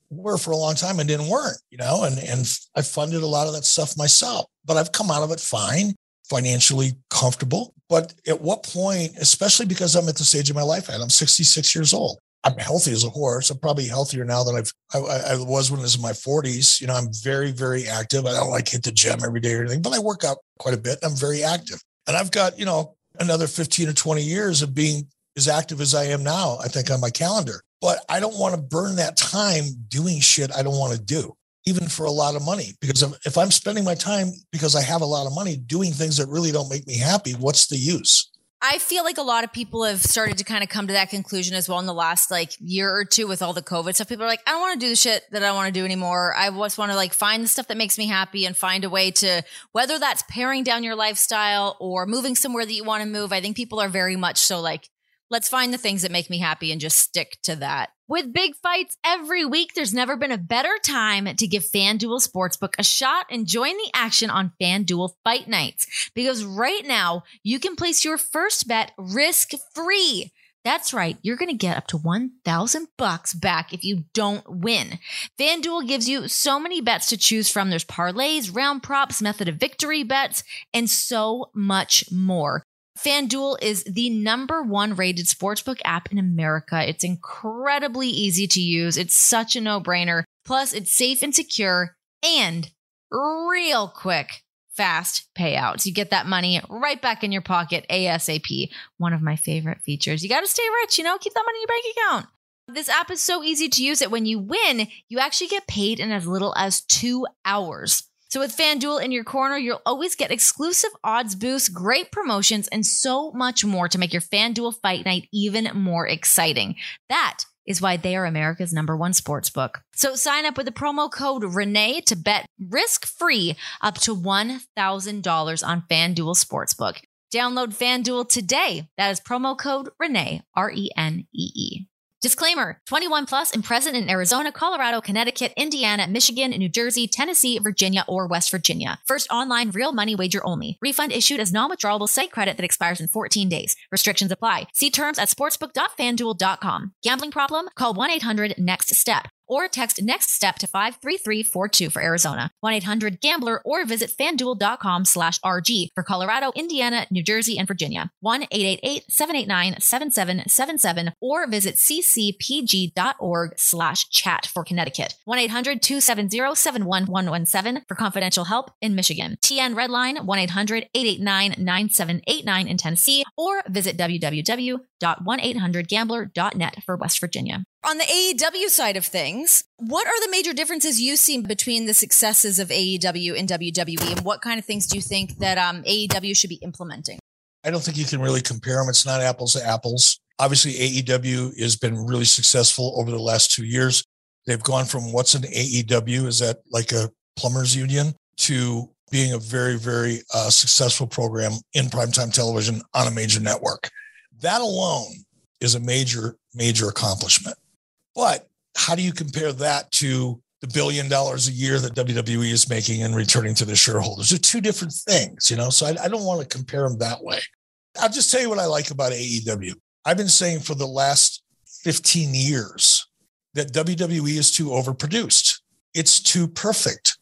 [0.10, 3.26] were for a long time and didn't weren't, you know, and and I funded a
[3.26, 4.46] lot of that stuff myself.
[4.64, 5.96] But I've come out of it fine,
[6.30, 7.74] financially comfortable.
[7.88, 11.10] But at what point, especially because I'm at the stage of my life at, I'm
[11.10, 12.18] 66 years old.
[12.46, 13.50] I'm healthy as a horse.
[13.50, 16.80] I'm probably healthier now than I've I, I, was when I was in my 40s.
[16.80, 18.24] You know, I'm very, very active.
[18.24, 20.74] I don't like hit the gym every day or anything, but I work out quite
[20.74, 21.00] a bit.
[21.02, 21.82] I'm very active.
[22.06, 25.92] And I've got, you know, another 15 or 20 years of being as active as
[25.92, 27.62] I am now, I think on my calendar.
[27.80, 31.34] But I don't want to burn that time doing shit I don't want to do,
[31.66, 32.74] even for a lot of money.
[32.80, 36.16] Because if I'm spending my time because I have a lot of money doing things
[36.18, 38.30] that really don't make me happy, what's the use?
[38.62, 41.10] I feel like a lot of people have started to kind of come to that
[41.10, 44.08] conclusion as well in the last like year or two with all the COVID stuff.
[44.08, 45.84] People are like, I don't want to do the shit that I want to do
[45.84, 46.34] anymore.
[46.34, 48.90] I just want to like find the stuff that makes me happy and find a
[48.90, 49.42] way to,
[49.72, 53.30] whether that's paring down your lifestyle or moving somewhere that you want to move.
[53.30, 54.88] I think people are very much so like,
[55.30, 57.90] let's find the things that make me happy and just stick to that.
[58.08, 62.74] With big fights every week, there's never been a better time to give FanDuel Sportsbook
[62.78, 66.10] a shot and join the action on FanDuel Fight Nights.
[66.14, 70.32] Because right now, you can place your first bet risk free
[70.64, 71.16] That's right.
[71.22, 74.98] You're going to get up to 1000 bucks back if you don't win.
[75.38, 77.70] FanDuel gives you so many bets to choose from.
[77.70, 80.42] There's parlays, round props, method of victory bets,
[80.74, 82.64] and so much more.
[83.06, 86.84] FanDuel is the number one rated sportsbook app in America.
[86.88, 88.96] It's incredibly easy to use.
[88.96, 90.24] It's such a no brainer.
[90.44, 92.68] Plus, it's safe and secure and
[93.12, 94.42] real quick
[94.72, 95.86] fast payouts.
[95.86, 98.70] You get that money right back in your pocket ASAP.
[98.98, 100.24] One of my favorite features.
[100.24, 102.26] You got to stay rich, you know, keep that money in your bank account.
[102.66, 106.00] This app is so easy to use that when you win, you actually get paid
[106.00, 108.02] in as little as two hours.
[108.28, 112.84] So with FanDuel in your corner, you'll always get exclusive odds boosts, great promotions, and
[112.84, 116.76] so much more to make your FanDuel fight night even more exciting.
[117.08, 119.82] That is why they are America's number one sports book.
[119.94, 125.66] So sign up with the promo code Renee to bet risk free up to $1,000
[125.66, 126.98] on FanDuel Sportsbook.
[127.34, 128.88] Download FanDuel today.
[128.96, 131.86] That is promo code Renee, R E N E E.
[132.22, 138.04] Disclaimer 21 plus and present in Arizona, Colorado, Connecticut, Indiana, Michigan, New Jersey, Tennessee, Virginia,
[138.08, 138.98] or West Virginia.
[139.06, 140.78] First online real money wager only.
[140.80, 143.76] Refund issued as non withdrawable site credit that expires in 14 days.
[143.92, 144.68] Restrictions apply.
[144.72, 146.92] See terms at sportsbook.fanduel.com.
[147.02, 147.68] Gambling problem?
[147.74, 153.84] Call 1 800 NEXT STEP or text next step to 53342 for Arizona, 1-800-GAMBLER or
[153.84, 163.52] visit fanduel.com slash RG for Colorado, Indiana, New Jersey, and Virginia, 1-888-789-7777 or visit ccpg.org
[163.56, 173.24] slash chat for Connecticut, 1-800-270-71117 for confidential help in Michigan, TN Redline, 1-800-889-9789 in Tennessee,
[173.36, 177.64] or visit www.1800gambler.net for West Virginia.
[177.86, 181.94] On the AEW side of things, what are the major differences you've seen between the
[181.94, 185.84] successes of AEW and WWE, and what kind of things do you think that um,
[185.84, 187.20] AEW should be implementing?
[187.62, 188.88] I don't think you can really compare them.
[188.88, 190.18] It's not apples to apples.
[190.40, 194.02] Obviously, AEW has been really successful over the last two years.
[194.46, 199.38] They've gone from what's an AEW, is that like a plumbers union, to being a
[199.38, 203.90] very, very uh, successful program in primetime television on a major network.
[204.40, 205.12] That alone
[205.60, 207.56] is a major, major accomplishment.
[208.16, 212.68] But how do you compare that to the billion dollars a year that WWE is
[212.68, 214.30] making and returning to the shareholders?
[214.30, 215.70] They're two different things, you know?
[215.70, 217.40] So I, I don't want to compare them that way.
[218.00, 219.74] I'll just tell you what I like about AEW.
[220.04, 221.42] I've been saying for the last
[221.84, 223.06] 15 years
[223.54, 225.60] that WWE is too overproduced.
[225.94, 227.18] It's too perfect.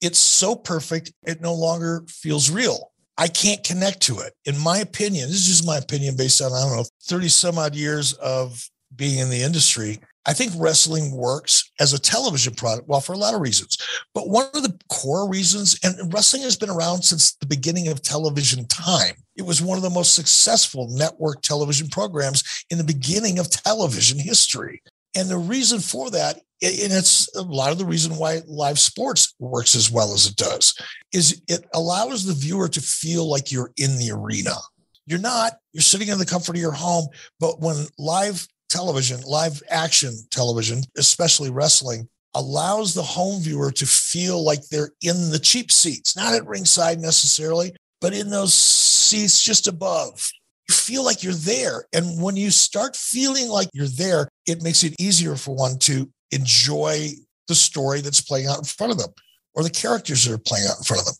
[0.00, 2.92] It's so perfect, it no longer feels real.
[3.16, 4.34] I can't connect to it.
[4.44, 7.58] In my opinion, this is just my opinion based on, I don't know, 30 some
[7.58, 10.00] odd years of being in the industry.
[10.26, 13.76] I think wrestling works as a television product, well, for a lot of reasons.
[14.14, 18.00] But one of the core reasons, and wrestling has been around since the beginning of
[18.00, 19.14] television time.
[19.36, 24.18] It was one of the most successful network television programs in the beginning of television
[24.18, 24.82] history.
[25.14, 29.34] And the reason for that, and it's a lot of the reason why live sports
[29.38, 30.74] works as well as it does,
[31.12, 34.54] is it allows the viewer to feel like you're in the arena.
[35.06, 37.06] You're not, you're sitting in the comfort of your home.
[37.38, 44.44] But when live television, live action television, especially wrestling, allows the home viewer to feel
[44.44, 49.68] like they're in the cheap seats, not at ringside necessarily, but in those seats just
[49.68, 50.28] above.
[50.68, 51.84] You feel like you're there.
[51.92, 56.10] And when you start feeling like you're there, it makes it easier for one to
[56.32, 57.10] enjoy
[57.46, 59.12] the story that's playing out in front of them
[59.54, 61.14] or the characters that are playing out in front of them.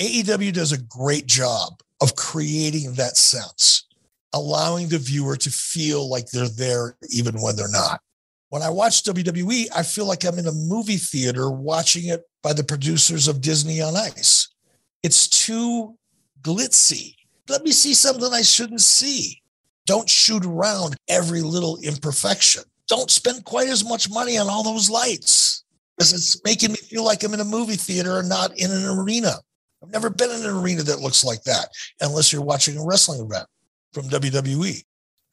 [0.00, 3.86] AEW does a great job of creating that sense
[4.34, 8.00] allowing the viewer to feel like they're there even when they're not.
[8.50, 12.52] When I watch WWE, I feel like I'm in a movie theater watching it by
[12.52, 14.48] the producers of Disney on Ice.
[15.02, 15.96] It's too
[16.42, 17.14] glitzy.
[17.48, 19.40] Let me see something I shouldn't see.
[19.86, 22.64] Don't shoot around every little imperfection.
[22.88, 25.64] Don't spend quite as much money on all those lights
[25.96, 28.86] because it's making me feel like I'm in a movie theater and not in an
[28.98, 29.34] arena.
[29.82, 31.68] I've never been in an arena that looks like that
[32.00, 33.46] unless you're watching a wrestling event
[33.94, 34.84] from WWE.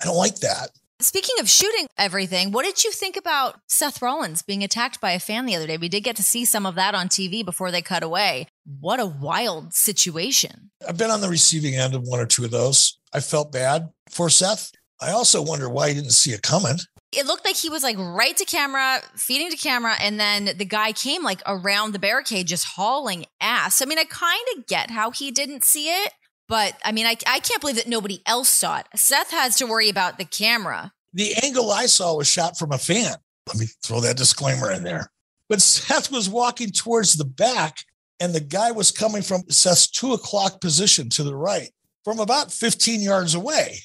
[0.02, 0.69] I don't like that.
[1.02, 5.19] Speaking of shooting everything, what did you think about Seth Rollins being attacked by a
[5.19, 5.78] fan the other day?
[5.78, 8.47] We did get to see some of that on TV before they cut away.
[8.80, 10.69] What a wild situation.
[10.88, 13.00] I've been on the receiving end of one or two of those.
[13.12, 14.71] I felt bad for Seth.
[15.02, 16.78] I also wonder why he didn't see it coming.
[17.12, 20.65] It looked like he was like right to camera, feeding to camera, and then the
[20.65, 23.82] guy came like around the barricade just hauling ass.
[23.82, 26.13] I mean, I kind of get how he didn't see it
[26.51, 28.87] but I mean, I, I can't believe that nobody else saw it.
[28.93, 30.91] Seth has to worry about the camera.
[31.13, 33.15] The angle I saw was shot from a fan.
[33.47, 35.09] Let me throw that disclaimer in there.
[35.47, 37.85] But Seth was walking towards the back,
[38.19, 41.69] and the guy was coming from Seth's two o'clock position to the right
[42.03, 43.77] from about 15 yards away.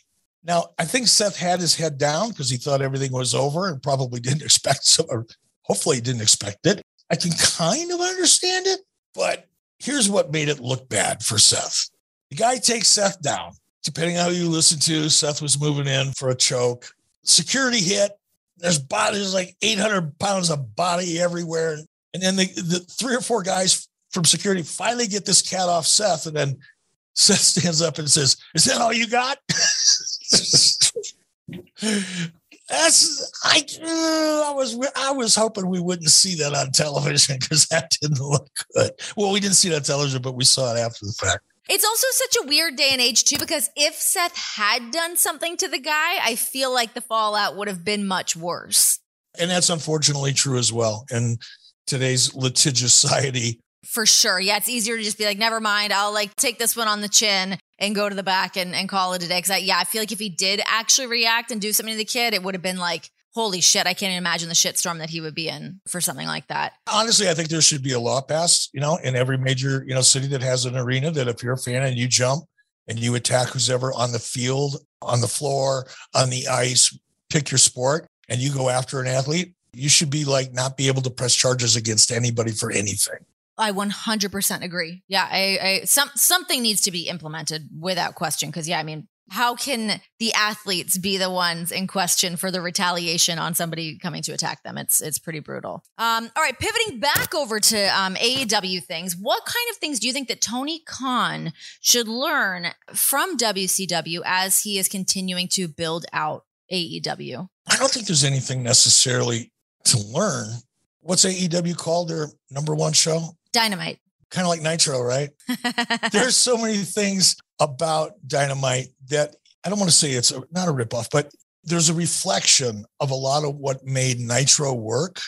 [0.42, 3.80] Now, I think Seth had his head down because he thought everything was over and
[3.80, 5.24] probably didn't expect so, or
[5.62, 6.82] hopefully he didn't expect it.
[7.10, 8.80] I can kind of understand it,
[9.14, 9.46] but
[9.78, 11.90] here's what made it look bad for Seth.
[12.30, 13.52] The guy takes Seth down.
[13.82, 16.86] Depending on who you listen to, Seth was moving in for a choke.
[17.22, 18.12] Security hit.
[18.58, 21.78] There's bodies like 800 pounds of body everywhere.
[22.14, 25.86] And then the, the three or four guys from security finally get this cat off
[25.86, 26.26] Seth.
[26.26, 26.58] And then
[27.14, 29.38] Seth stands up and says, Is that all you got?
[32.68, 33.64] That's I.
[33.84, 38.48] I was I was hoping we wouldn't see that on television because that didn't look
[38.74, 38.90] good.
[39.16, 41.44] Well, we didn't see that television, but we saw it after the fact.
[41.68, 45.56] It's also such a weird day and age too, because if Seth had done something
[45.56, 49.00] to the guy, I feel like the fallout would have been much worse.
[49.38, 51.38] And that's unfortunately true as well in
[51.86, 53.60] today's litigious society.
[53.84, 54.40] For sure.
[54.40, 55.92] Yeah, it's easier to just be like, never mind.
[55.92, 58.88] I'll like take this one on the chin and go to the back and, and
[58.88, 59.40] call it a day.
[59.40, 61.98] Cause I, yeah, I feel like if he did actually react and do something to
[61.98, 65.10] the kid, it would have been like, holy shit, I can't imagine the shitstorm that
[65.10, 66.72] he would be in for something like that.
[66.90, 69.92] Honestly, I think there should be a law passed, you know, in every major, you
[69.94, 72.44] know, city that has an arena that if you're a fan and you jump
[72.88, 77.50] and you attack who's ever on the field, on the floor, on the ice, pick
[77.50, 81.02] your sport, and you go after an athlete, you should be like not be able
[81.02, 83.18] to press charges against anybody for anything.
[83.58, 85.02] I 100% agree.
[85.08, 88.48] Yeah, I, I some something needs to be implemented without question.
[88.48, 92.60] Because yeah, I mean, how can the athletes be the ones in question for the
[92.60, 94.78] retaliation on somebody coming to attack them?
[94.78, 95.82] It's it's pretty brutal.
[95.98, 99.16] Um, all right, pivoting back over to um, AEW things.
[99.16, 104.62] What kind of things do you think that Tony Khan should learn from WCW as
[104.62, 107.48] he is continuing to build out AEW?
[107.68, 109.52] I don't think there's anything necessarily
[109.84, 110.48] to learn.
[111.00, 112.08] What's AEW called?
[112.08, 113.36] Their number one show?
[113.52, 113.98] Dynamite.
[114.30, 115.30] Kind of like Nitro, right?
[116.12, 120.68] There's so many things about Dynamite that I don't want to say it's a, not
[120.68, 121.32] a ripoff, but
[121.64, 125.20] there's a reflection of a lot of what made Nitro work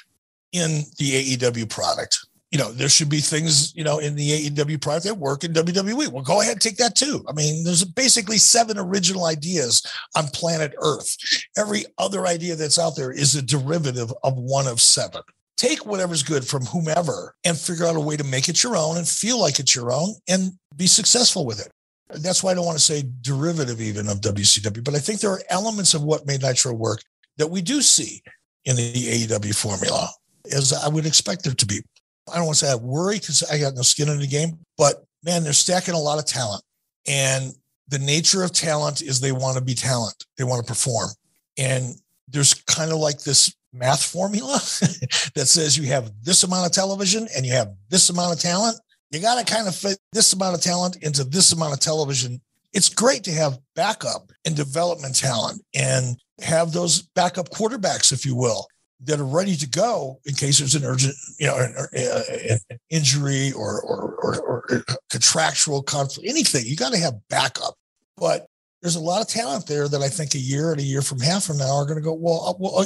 [0.53, 2.19] in the AEW product.
[2.51, 5.53] You know, there should be things, you know, in the AEW product that work in
[5.53, 6.09] WWE.
[6.09, 7.23] Well, go ahead and take that too.
[7.29, 9.85] I mean, there's basically seven original ideas
[10.17, 11.17] on planet Earth.
[11.59, 15.23] Every other idea that's out there is a derivative of one of seven
[15.59, 18.97] take whatever's good from whomever and figure out a way to make it your own
[18.97, 21.71] and feel like it's your own and be successful with it.
[22.11, 25.31] That's why I don't want to say derivative even of WCW, but I think there
[25.31, 27.03] are elements of what made Nitro work
[27.37, 28.23] that we do see
[28.65, 30.11] in the AEW formula,
[30.55, 31.83] as I would expect there to be.
[32.31, 34.59] I don't want to say I worry because I got no skin in the game,
[34.77, 36.63] but man, they're stacking a lot of talent.
[37.07, 37.55] And
[37.89, 41.11] the nature of talent is they want to be talent, they want to perform.
[41.57, 41.95] And
[42.29, 44.55] there's kind of like this math formula
[45.35, 48.79] that says you have this amount of television and you have this amount of talent.
[49.11, 52.41] You got to kind of fit this amount of talent into this amount of television.
[52.75, 58.37] It's great to have backup and development talent and have those backup quarterbacks, if you
[58.37, 58.67] will,
[59.05, 63.53] that are ready to go in case there's an urgent, you know, an, an injury
[63.53, 66.67] or, or, or, or contractual conflict, anything.
[66.67, 67.75] You got to have backup.
[68.19, 68.47] But
[68.83, 71.21] there's a lot of talent there that I think a year and a year from
[71.21, 72.83] half from now are going to go, well, uh, uh,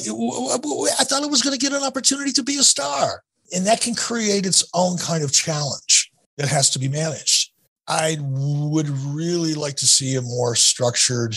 [1.00, 3.22] I thought it was going to get an opportunity to be a star.
[3.54, 7.50] And that can create its own kind of challenge that has to be managed.
[7.88, 11.36] I would really like to see a more structured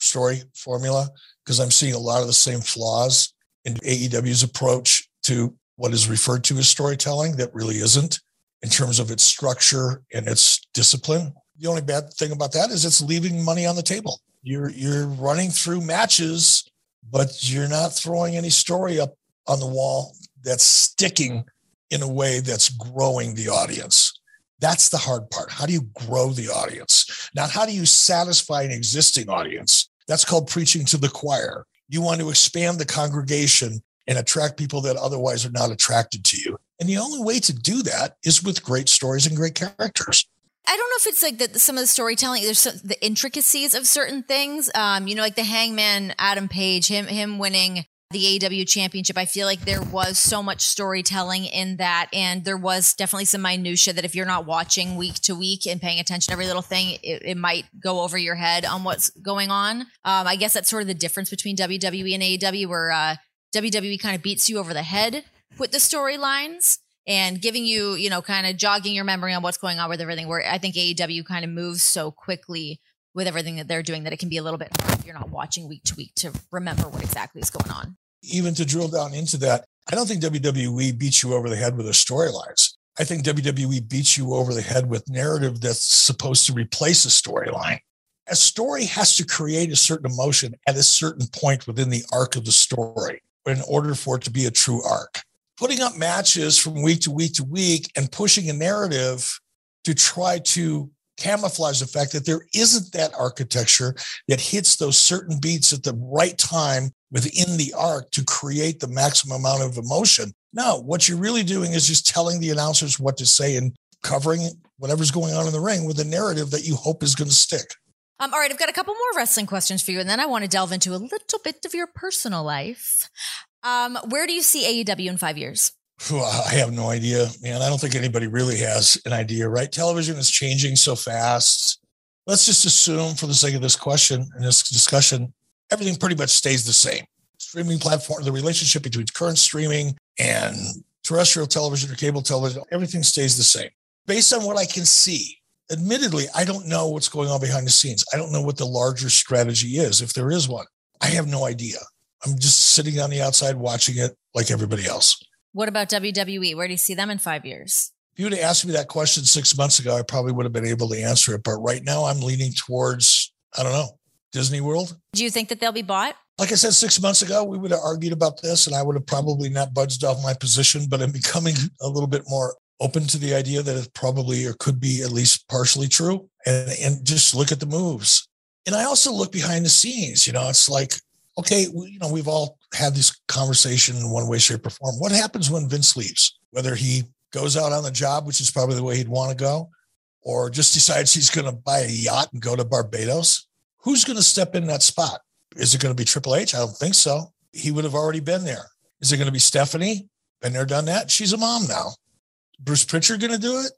[0.00, 1.08] story formula
[1.44, 3.32] because I'm seeing a lot of the same flaws
[3.64, 8.20] in AEW's approach to what is referred to as storytelling that really isn't
[8.62, 12.84] in terms of its structure and its discipline the only bad thing about that is
[12.84, 14.20] it's leaving money on the table.
[14.42, 16.68] You're you're running through matches,
[17.10, 19.14] but you're not throwing any story up
[19.46, 21.44] on the wall that's sticking
[21.90, 24.17] in a way that's growing the audience.
[24.60, 25.50] That's the hard part.
[25.50, 27.30] How do you grow the audience?
[27.34, 29.88] Not how do you satisfy an existing audience?
[30.06, 31.64] That's called preaching to the choir.
[31.88, 36.36] You want to expand the congregation and attract people that otherwise are not attracted to
[36.38, 36.58] you.
[36.80, 40.26] And the only way to do that is with great stories and great characters.
[40.66, 42.42] I don't know if it's like the, some of the storytelling.
[42.42, 44.70] There's some, the intricacies of certain things.
[44.74, 49.18] Um, you know, like the Hangman Adam Page, him him winning the AEW championship.
[49.18, 53.42] I feel like there was so much storytelling in that, and there was definitely some
[53.42, 56.62] minutia that if you're not watching week to week and paying attention to every little
[56.62, 59.82] thing, it, it might go over your head on what's going on.
[60.04, 63.16] Um, I guess that's sort of the difference between WWE and AEW, where uh,
[63.54, 65.24] WWE kind of beats you over the head
[65.58, 69.58] with the storylines and giving you, you know, kind of jogging your memory on what's
[69.58, 70.28] going on with everything.
[70.28, 72.80] Where I think AEW kind of moves so quickly
[73.18, 75.12] with everything that they're doing that it can be a little bit hard if you're
[75.12, 77.96] not watching week to week to remember what exactly is going on.
[78.22, 81.76] Even to drill down into that, I don't think WWE beats you over the head
[81.76, 82.74] with their storylines.
[82.96, 87.08] I think WWE beats you over the head with narrative that's supposed to replace a
[87.08, 87.80] storyline.
[88.28, 92.36] a story has to create a certain emotion at a certain point within the arc
[92.36, 95.22] of the story in order for it to be a true arc.
[95.56, 99.40] Putting up matches from week to week to week and pushing a narrative
[99.84, 100.88] to try to
[101.18, 103.94] camouflage the fact that there isn't that architecture
[104.28, 108.88] that hits those certain beats at the right time within the arc to create the
[108.88, 110.32] maximum amount of emotion.
[110.52, 114.48] No, what you're really doing is just telling the announcers what to say and covering
[114.78, 117.34] whatever's going on in the ring with a narrative that you hope is going to
[117.34, 117.74] stick.
[118.20, 120.26] Um, all right, I've got a couple more wrestling questions for you, and then I
[120.26, 123.08] want to delve into a little bit of your personal life.
[123.62, 125.72] Um, where do you see AEW in five years?
[126.10, 127.60] I have no idea, man.
[127.60, 129.70] I don't think anybody really has an idea, right?
[129.70, 131.80] Television is changing so fast.
[132.26, 135.32] Let's just assume, for the sake of this question and this discussion,
[135.70, 137.04] everything pretty much stays the same.
[137.38, 140.56] Streaming platform, the relationship between current streaming and
[141.04, 143.70] terrestrial television or cable television, everything stays the same.
[144.06, 145.38] Based on what I can see,
[145.70, 148.04] admittedly, I don't know what's going on behind the scenes.
[148.12, 150.66] I don't know what the larger strategy is, if there is one.
[151.00, 151.78] I have no idea.
[152.24, 155.20] I'm just sitting on the outside watching it like everybody else.
[155.58, 156.54] What about WWE?
[156.54, 157.90] Where do you see them in five years?
[158.12, 160.52] If you would have asked me that question six months ago, I probably would have
[160.52, 161.42] been able to answer it.
[161.42, 163.98] But right now, I'm leaning towards, I don't know,
[164.30, 164.96] Disney World.
[165.14, 166.14] Do you think that they'll be bought?
[166.38, 168.94] Like I said six months ago, we would have argued about this and I would
[168.94, 173.08] have probably not budged off my position, but I'm becoming a little bit more open
[173.08, 177.04] to the idea that it probably or could be at least partially true and, and
[177.04, 178.28] just look at the moves.
[178.64, 180.24] And I also look behind the scenes.
[180.24, 180.92] You know, it's like,
[181.38, 184.96] okay, we, you know, we've all had this conversation in one way, shape, or form.
[184.96, 186.38] What happens when Vince leaves?
[186.50, 189.36] Whether he goes out on the job, which is probably the way he'd want to
[189.36, 189.70] go,
[190.22, 193.46] or just decides he's going to buy a yacht and go to Barbados.
[193.78, 195.20] Who's going to step in that spot?
[195.56, 196.54] Is it going to be Triple H?
[196.54, 197.32] I don't think so.
[197.52, 198.66] He would have already been there.
[199.00, 200.08] Is it going to be Stephanie?
[200.42, 201.10] Been there, done that.
[201.10, 201.92] She's a mom now.
[202.60, 203.72] Bruce Pritchard going to do it?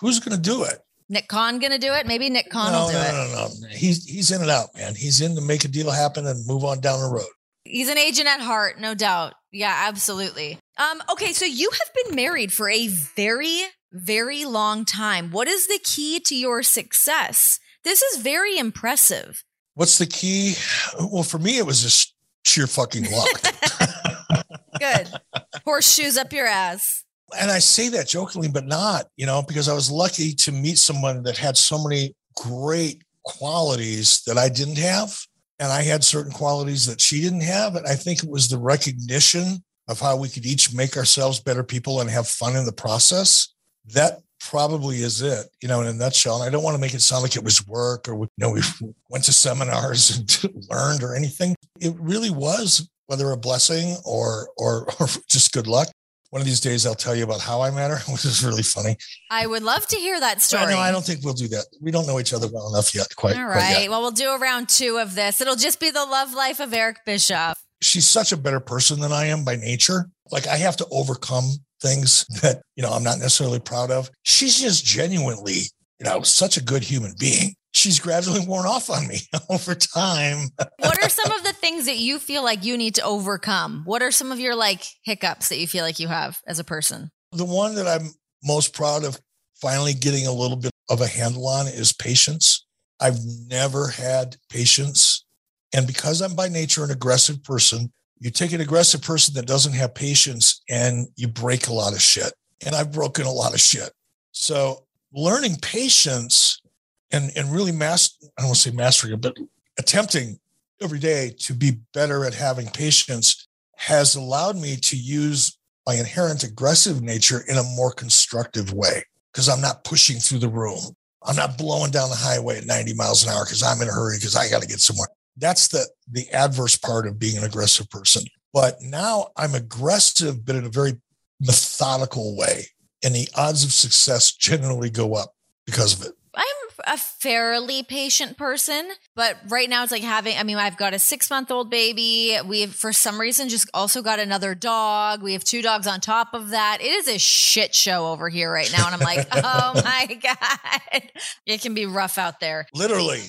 [0.00, 0.78] Who's going to do it?
[1.08, 2.06] Nick Khan going to do it?
[2.06, 3.12] Maybe Nick Khan no, will do no, it.
[3.12, 3.68] No, no, no.
[3.68, 4.94] He's he's in and out, man.
[4.94, 7.26] He's in to make a deal happen and move on down the road.
[7.64, 9.34] He's an agent at heart, no doubt.
[9.50, 10.58] Yeah, absolutely.
[10.76, 15.30] Um, okay, so you have been married for a very, very long time.
[15.30, 17.58] What is the key to your success?
[17.82, 19.44] This is very impressive.
[19.74, 20.54] What's the key?
[20.98, 24.46] Well, for me, it was just sheer fucking luck.
[24.78, 25.08] Good.
[25.64, 27.03] Horseshoes up your ass
[27.40, 30.78] and I say that jokingly, but not, you know, because I was lucky to meet
[30.78, 35.16] someone that had so many great qualities that I didn't have.
[35.58, 37.76] And I had certain qualities that she didn't have.
[37.76, 41.62] And I think it was the recognition of how we could each make ourselves better
[41.62, 43.54] people and have fun in the process.
[43.92, 46.36] That probably is it, you know, in a nutshell.
[46.36, 48.50] And I don't want to make it sound like it was work or, you know,
[48.50, 48.62] we
[49.10, 51.54] went to seminars and learned or anything.
[51.80, 55.88] It really was whether a blessing or, or, or just good luck
[56.34, 58.64] one of these days I'll tell you about how I met her, which is really
[58.64, 58.96] funny.
[59.30, 60.72] I would love to hear that story.
[60.72, 61.66] No, I don't think we'll do that.
[61.80, 63.06] We don't know each other well enough yet.
[63.14, 63.36] Quite.
[63.36, 63.76] All right.
[63.76, 65.40] Quite well, we'll do a round two of this.
[65.40, 67.62] It'll just be the love life of Eric Bischoff.
[67.82, 70.10] She's such a better person than I am by nature.
[70.32, 74.10] Like I have to overcome things that, you know, I'm not necessarily proud of.
[74.24, 75.70] She's just genuinely,
[76.00, 79.18] you know, such a good human being she's gradually worn off on me
[79.50, 80.48] over time.
[80.78, 83.82] what are some of the things that you feel like you need to overcome?
[83.84, 86.64] What are some of your like hiccups that you feel like you have as a
[86.64, 87.10] person?
[87.32, 88.10] The one that I'm
[88.42, 89.20] most proud of
[89.56, 92.66] finally getting a little bit of a handle on is patience.
[93.00, 93.18] I've
[93.48, 95.24] never had patience.
[95.74, 99.72] And because I'm by nature an aggressive person, you take an aggressive person that doesn't
[99.72, 102.32] have patience and you break a lot of shit.
[102.64, 103.90] And I've broken a lot of shit.
[104.30, 106.60] So learning patience
[107.14, 109.36] and and really master I don't want to say mastering but
[109.78, 110.38] attempting
[110.82, 113.46] every day to be better at having patience
[113.76, 115.56] has allowed me to use
[115.86, 119.02] my inherent aggressive nature in a more constructive way
[119.32, 120.80] because I'm not pushing through the room.
[121.26, 123.92] I'm not blowing down the highway at 90 miles an hour because I'm in a
[123.92, 125.08] hurry because I got to get somewhere.
[125.36, 128.24] That's the the adverse part of being an aggressive person.
[128.52, 130.92] But now I'm aggressive, but in a very
[131.40, 132.66] methodical way.
[133.02, 135.34] And the odds of success generally go up
[135.66, 136.12] because of it
[136.86, 140.98] a fairly patient person, but right now it's like having, I mean, I've got a
[140.98, 142.36] six month old baby.
[142.44, 145.22] We've, for some reason, just also got another dog.
[145.22, 146.78] We have two dogs on top of that.
[146.80, 148.86] It is a shit show over here right now.
[148.86, 151.02] And I'm like, oh my God,
[151.46, 152.66] it can be rough out there.
[152.74, 153.22] Literally.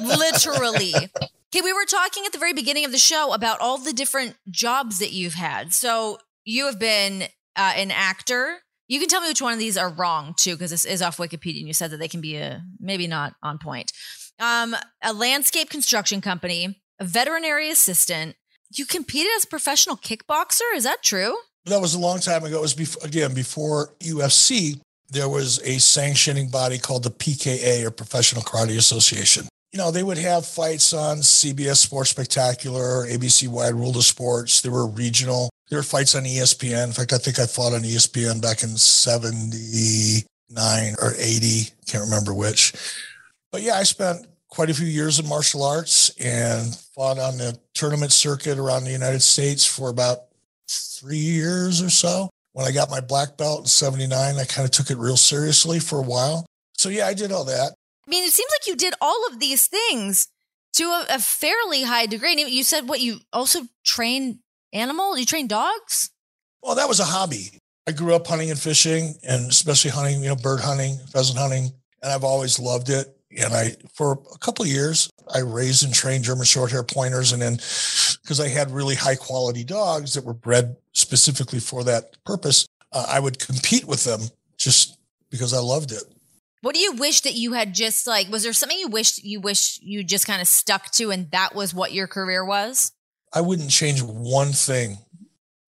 [0.00, 0.94] Literally.
[1.50, 4.36] Okay, we were talking at the very beginning of the show about all the different
[4.50, 5.72] jobs that you've had.
[5.72, 7.22] So you have been
[7.56, 8.58] uh, an actor,
[8.88, 11.18] you can tell me which one of these are wrong too, because this is off
[11.18, 13.92] Wikipedia, and you said that they can be a maybe not on point.
[14.40, 18.36] Um, a landscape construction company, a veterinary assistant.
[18.70, 20.74] You competed as a professional kickboxer.
[20.74, 21.36] Is that true?
[21.66, 22.58] That was a long time ago.
[22.58, 24.80] It was before, again before UFC.
[25.10, 29.48] there was a sanctioning body called the PKA or Professional Karate Association.
[29.72, 34.62] You know, they would have fights on CBS Sports Spectacular, ABC Wide World of Sports.
[34.62, 35.50] There were regional.
[35.68, 36.84] There were fights on ESPN.
[36.84, 41.68] In fact, I think I fought on ESPN back in 79 or 80.
[41.86, 42.72] Can't remember which.
[43.52, 47.58] But yeah, I spent quite a few years in martial arts and fought on the
[47.74, 50.20] tournament circuit around the United States for about
[50.68, 52.30] three years or so.
[52.52, 55.80] When I got my black belt in 79, I kind of took it real seriously
[55.80, 56.46] for a while.
[56.74, 57.74] So yeah, I did all that.
[58.06, 60.28] I mean, it seems like you did all of these things
[60.74, 62.32] to a, a fairly high degree.
[62.32, 64.40] And you said what you also train
[64.72, 65.18] animals?
[65.18, 66.10] You train dogs?
[66.62, 67.60] Well, that was a hobby.
[67.86, 71.72] I grew up hunting and fishing and especially hunting, you know, bird hunting, pheasant hunting,
[72.02, 73.16] and I've always loved it.
[73.36, 77.32] And I, for a couple of years, I raised and trained German short hair pointers.
[77.32, 77.54] And then
[78.22, 83.06] because I had really high quality dogs that were bred specifically for that purpose, uh,
[83.08, 84.20] I would compete with them
[84.56, 84.98] just
[85.30, 86.04] because I loved it.
[86.60, 89.40] What do you wish that you had just like, was there something you wished you
[89.40, 92.92] wish you just kind of stuck to and that was what your career was?
[93.32, 94.98] I wouldn't change one thing,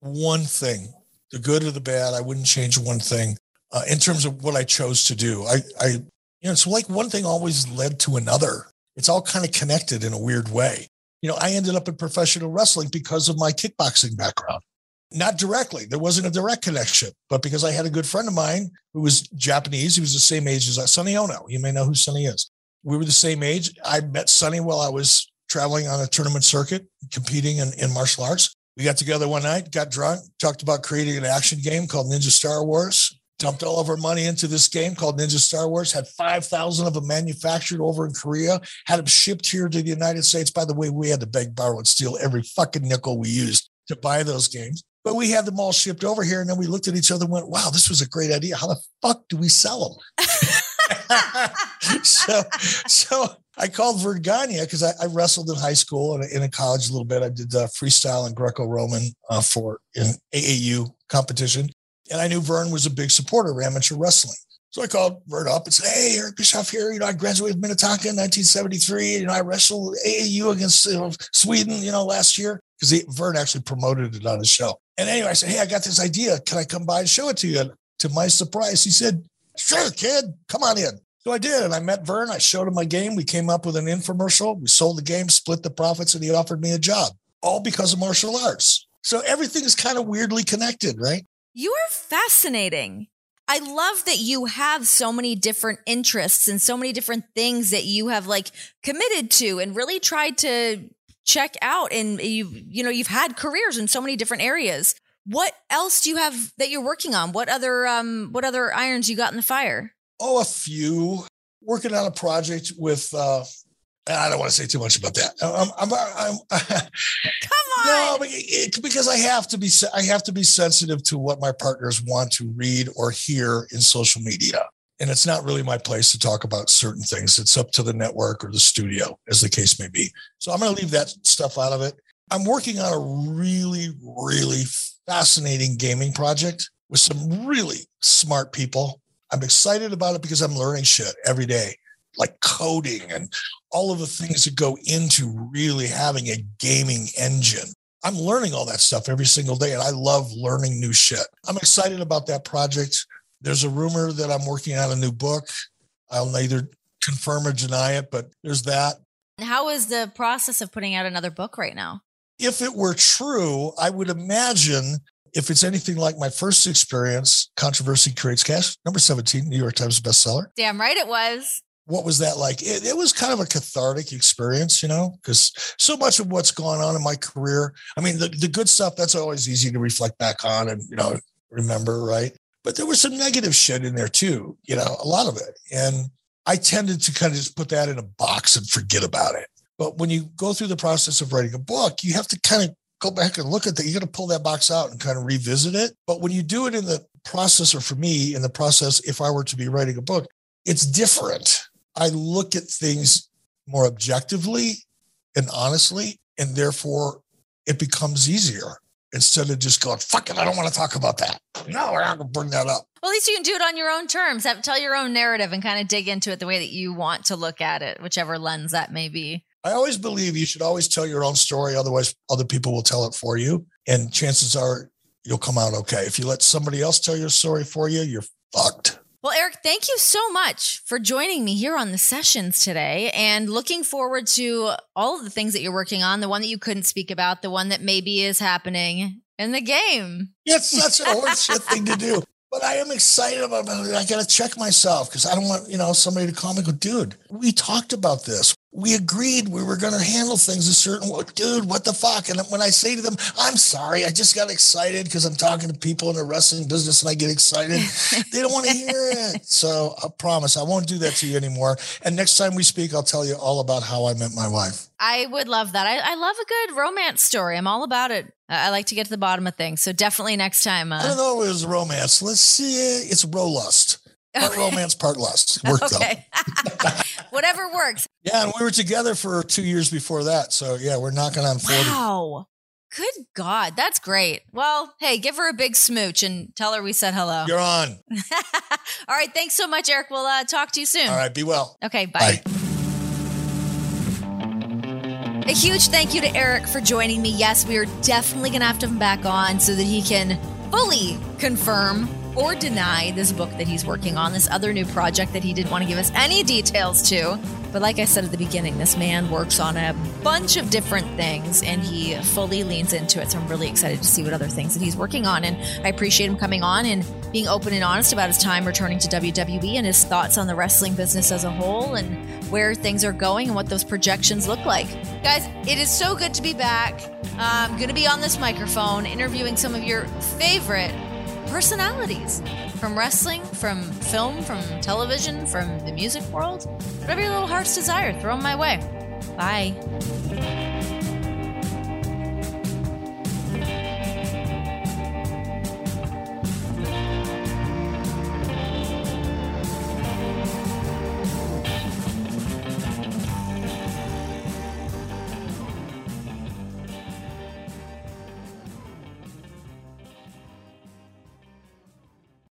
[0.01, 0.93] one thing,
[1.31, 2.15] the good or the bad.
[2.15, 3.37] I wouldn't change one thing
[3.73, 5.45] uh, in terms of what I chose to do.
[5.45, 6.01] I, I, you
[6.45, 8.67] know, it's like one thing always led to another.
[8.97, 10.89] It's all kind of connected in a weird way.
[11.23, 14.63] You know, I ended up in professional wrestling because of my kickboxing background.
[15.13, 18.35] Not directly, there wasn't a direct connection, but because I had a good friend of
[18.35, 21.47] mine who was Japanese, he was the same age as Sonny Onoo.
[21.49, 22.51] You may know who Sonny is.
[22.85, 23.73] We were the same age.
[23.85, 28.24] I met Sonny while I was traveling on a tournament circuit, competing in, in martial
[28.24, 28.55] arts.
[28.76, 32.30] We got together one night, got drunk, talked about creating an action game called Ninja
[32.30, 36.07] Star Wars, dumped all of our money into this game called Ninja Star Wars, had
[36.07, 40.51] 5,000 of them manufactured over in Korea, had them shipped here to the United States.
[40.51, 43.68] By the way, we had to beg, borrow, and steal every fucking nickel we used
[43.88, 44.84] to buy those games.
[45.03, 46.42] But we had them all shipped over here.
[46.42, 48.57] And then we looked at each other and went, wow, this was a great idea.
[48.57, 50.26] How the fuck do we sell them?
[52.03, 52.42] so,
[52.86, 56.51] so I called Verne Gagne because I, I, wrestled in high school and in, in
[56.51, 57.23] college a little bit.
[57.23, 61.69] I did uh, freestyle and Greco-Roman uh, for an AAU competition,
[62.11, 64.37] and I knew Verne was a big supporter of amateur wrestling.
[64.71, 66.93] So I called Verne up and said, "Hey, Eric Bischoff here.
[66.93, 69.17] You know, I graduated Minnetonka in 1973.
[69.17, 71.83] You know, I wrestled AAU against you know, Sweden.
[71.83, 74.79] You know, last year because Vern actually promoted it on his show.
[74.97, 76.39] And anyway, I said, "Hey, I got this idea.
[76.41, 79.27] Can I come by and show it to you?" And to my surprise, he said,
[79.57, 80.25] "Sure, kid.
[80.49, 81.62] Come on in." So I did.
[81.62, 82.31] And I met Verne.
[82.31, 83.14] I showed him my game.
[83.14, 84.59] We came up with an infomercial.
[84.59, 87.12] We sold the game, split the profits, and he offered me a job,
[87.43, 88.87] all because of martial arts.
[89.03, 91.25] So everything is kind of weirdly connected, right?
[91.53, 93.09] You are fascinating.
[93.49, 97.85] I love that you have so many different interests and so many different things that
[97.85, 98.51] you have like
[98.83, 100.89] committed to and really tried to
[101.25, 104.95] check out and you you know you've had careers in so many different areas.
[105.27, 107.33] What else do you have that you're working on?
[107.33, 109.95] What other um what other irons you got in the fire?
[110.21, 111.25] Oh, a few.
[111.62, 113.12] Working on a project with.
[113.14, 113.45] uh
[114.09, 115.35] I don't want to say too much about that.
[115.43, 116.81] I'm, I'm, I'm, Come
[117.79, 117.87] on.
[117.87, 119.71] No, it, because I have to be.
[119.95, 123.81] I have to be sensitive to what my partners want to read or hear in
[123.81, 124.68] social media,
[124.99, 127.39] and it's not really my place to talk about certain things.
[127.39, 130.11] It's up to the network or the studio, as the case may be.
[130.39, 131.95] So I'm going to leave that stuff out of it.
[132.33, 134.62] I'm working on a really, really
[135.07, 139.01] fascinating gaming project with some really smart people
[139.33, 141.76] I'm excited about it because I'm learning shit every day,
[142.16, 143.33] like coding and
[143.70, 147.68] all of the things that go into really having a gaming engine.
[148.03, 151.26] I'm learning all that stuff every single day, and I love learning new shit.
[151.47, 153.07] I'm excited about that project.
[153.43, 155.49] There's a rumor that I'm working on a new book.
[156.11, 156.68] I'll neither
[157.03, 158.95] confirm or deny it, but there's that.
[159.41, 162.01] How is the process of putting out another book right now?
[162.39, 164.97] If it were true, I would imagine
[165.35, 170.01] if it's anything like my first experience, Controversy Creates Cash, number 17, New York Times
[170.01, 170.47] bestseller.
[170.57, 171.62] Damn right it was.
[171.87, 172.62] What was that like?
[172.62, 176.53] It, it was kind of a cathartic experience, you know, because so much of what's
[176.53, 179.78] gone on in my career, I mean, the, the good stuff, that's always easy to
[179.78, 181.16] reflect back on and, you know,
[181.51, 182.33] remember, right?
[182.62, 185.59] But there was some negative shit in there too, you know, a lot of it.
[185.72, 186.11] And
[186.47, 189.49] I tended to kind of just put that in a box and forget about it.
[189.78, 192.68] But when you go through the process of writing a book, you have to kind
[192.68, 193.86] of go back and look at that.
[193.86, 195.92] You got to pull that box out and kind of revisit it.
[196.07, 199.20] But when you do it in the process, or for me, in the process, if
[199.20, 200.26] I were to be writing a book,
[200.64, 201.62] it's different.
[201.96, 203.28] I look at things
[203.66, 204.74] more objectively
[205.36, 207.22] and honestly, and therefore
[207.66, 208.76] it becomes easier
[209.12, 211.40] instead of just going, fuck it, I don't want to talk about that.
[211.68, 212.86] No, we're not going to bring that up.
[213.03, 214.44] Well, at least you can do it on your own terms.
[214.44, 216.92] Have, tell your own narrative and kind of dig into it the way that you
[216.92, 219.44] want to look at it, whichever lens that may be.
[219.63, 221.77] I always believe you should always tell your own story.
[221.77, 223.67] Otherwise, other people will tell it for you.
[223.87, 224.91] And chances are
[225.25, 226.03] you'll come out okay.
[226.03, 228.99] If you let somebody else tell your story for you, you're fucked.
[229.23, 233.51] Well, Eric, thank you so much for joining me here on the sessions today and
[233.51, 236.57] looking forward to all of the things that you're working on, the one that you
[236.57, 240.31] couldn't speak about, the one that maybe is happening in the game.
[240.47, 242.23] It's such a horseshit thing to do.
[242.51, 243.95] But I am excited about it.
[243.95, 246.61] I got to check myself because I don't want, you know, somebody to call me
[246.61, 248.55] and go, dude, we talked about this.
[248.73, 251.25] We agreed we were going to handle things a certain way.
[251.35, 252.29] Dude, what the fuck?
[252.29, 255.68] And when I say to them, I'm sorry, I just got excited because I'm talking
[255.68, 257.81] to people in the wrestling business and I get excited.
[258.33, 259.45] they don't want to hear it.
[259.45, 261.79] So I promise I won't do that to you anymore.
[262.03, 264.87] And next time we speak, I'll tell you all about how I met my wife.
[265.01, 265.87] I would love that.
[265.87, 267.57] I, I love a good romance story.
[267.57, 268.33] I'm all about it.
[268.49, 269.83] I like to get to the bottom of things.
[269.83, 270.93] So definitely next time.
[270.93, 272.23] Uh, I don't know if it was romance.
[272.23, 272.75] Let's see.
[273.09, 273.99] It's rolust.
[274.35, 274.61] Part okay.
[274.61, 275.64] romance, part lust.
[275.64, 276.27] Worked okay.
[277.31, 278.07] Whatever works.
[278.22, 280.53] Yeah, and we were together for two years before that.
[280.53, 281.89] So yeah, we're knocking on 40.
[281.89, 282.47] Wow.
[282.97, 283.74] Good God.
[283.76, 284.43] That's great.
[284.53, 287.45] Well, hey, give her a big smooch and tell her we said hello.
[287.47, 287.99] You're on.
[289.09, 289.33] All right.
[289.33, 290.09] Thanks so much, Eric.
[290.11, 291.09] We'll uh, talk to you soon.
[291.09, 291.33] All right.
[291.33, 291.76] Be well.
[291.85, 292.07] Okay.
[292.07, 292.43] Bye.
[292.45, 292.53] bye.
[295.47, 297.31] A huge thank you to Eric for joining me.
[297.31, 300.03] Yes, we are definitely going to have to have him back on so that he
[300.03, 300.39] can
[300.70, 305.43] fully confirm or deny this book that he's working on, this other new project that
[305.43, 307.39] he didn't want to give us any details to.
[307.72, 311.07] But like I said at the beginning, this man works on a bunch of different
[311.16, 313.31] things and he fully leans into it.
[313.31, 315.45] So I'm really excited to see what other things that he's working on.
[315.45, 315.57] And
[315.87, 319.09] I appreciate him coming on and being open and honest about his time returning to
[319.09, 322.16] WWE and his thoughts on the wrestling business as a whole and
[322.51, 324.89] where things are going and what those projections look like.
[325.22, 327.01] Guys, it is so good to be back.
[327.39, 330.07] I'm going to be on this microphone interviewing some of your
[330.39, 330.93] favorite
[331.51, 332.42] personalities
[332.76, 336.64] from wrestling, from film, from television, from the music world.
[337.01, 338.78] Whatever your little heart's desire, throw them my way.
[339.36, 340.70] Bye.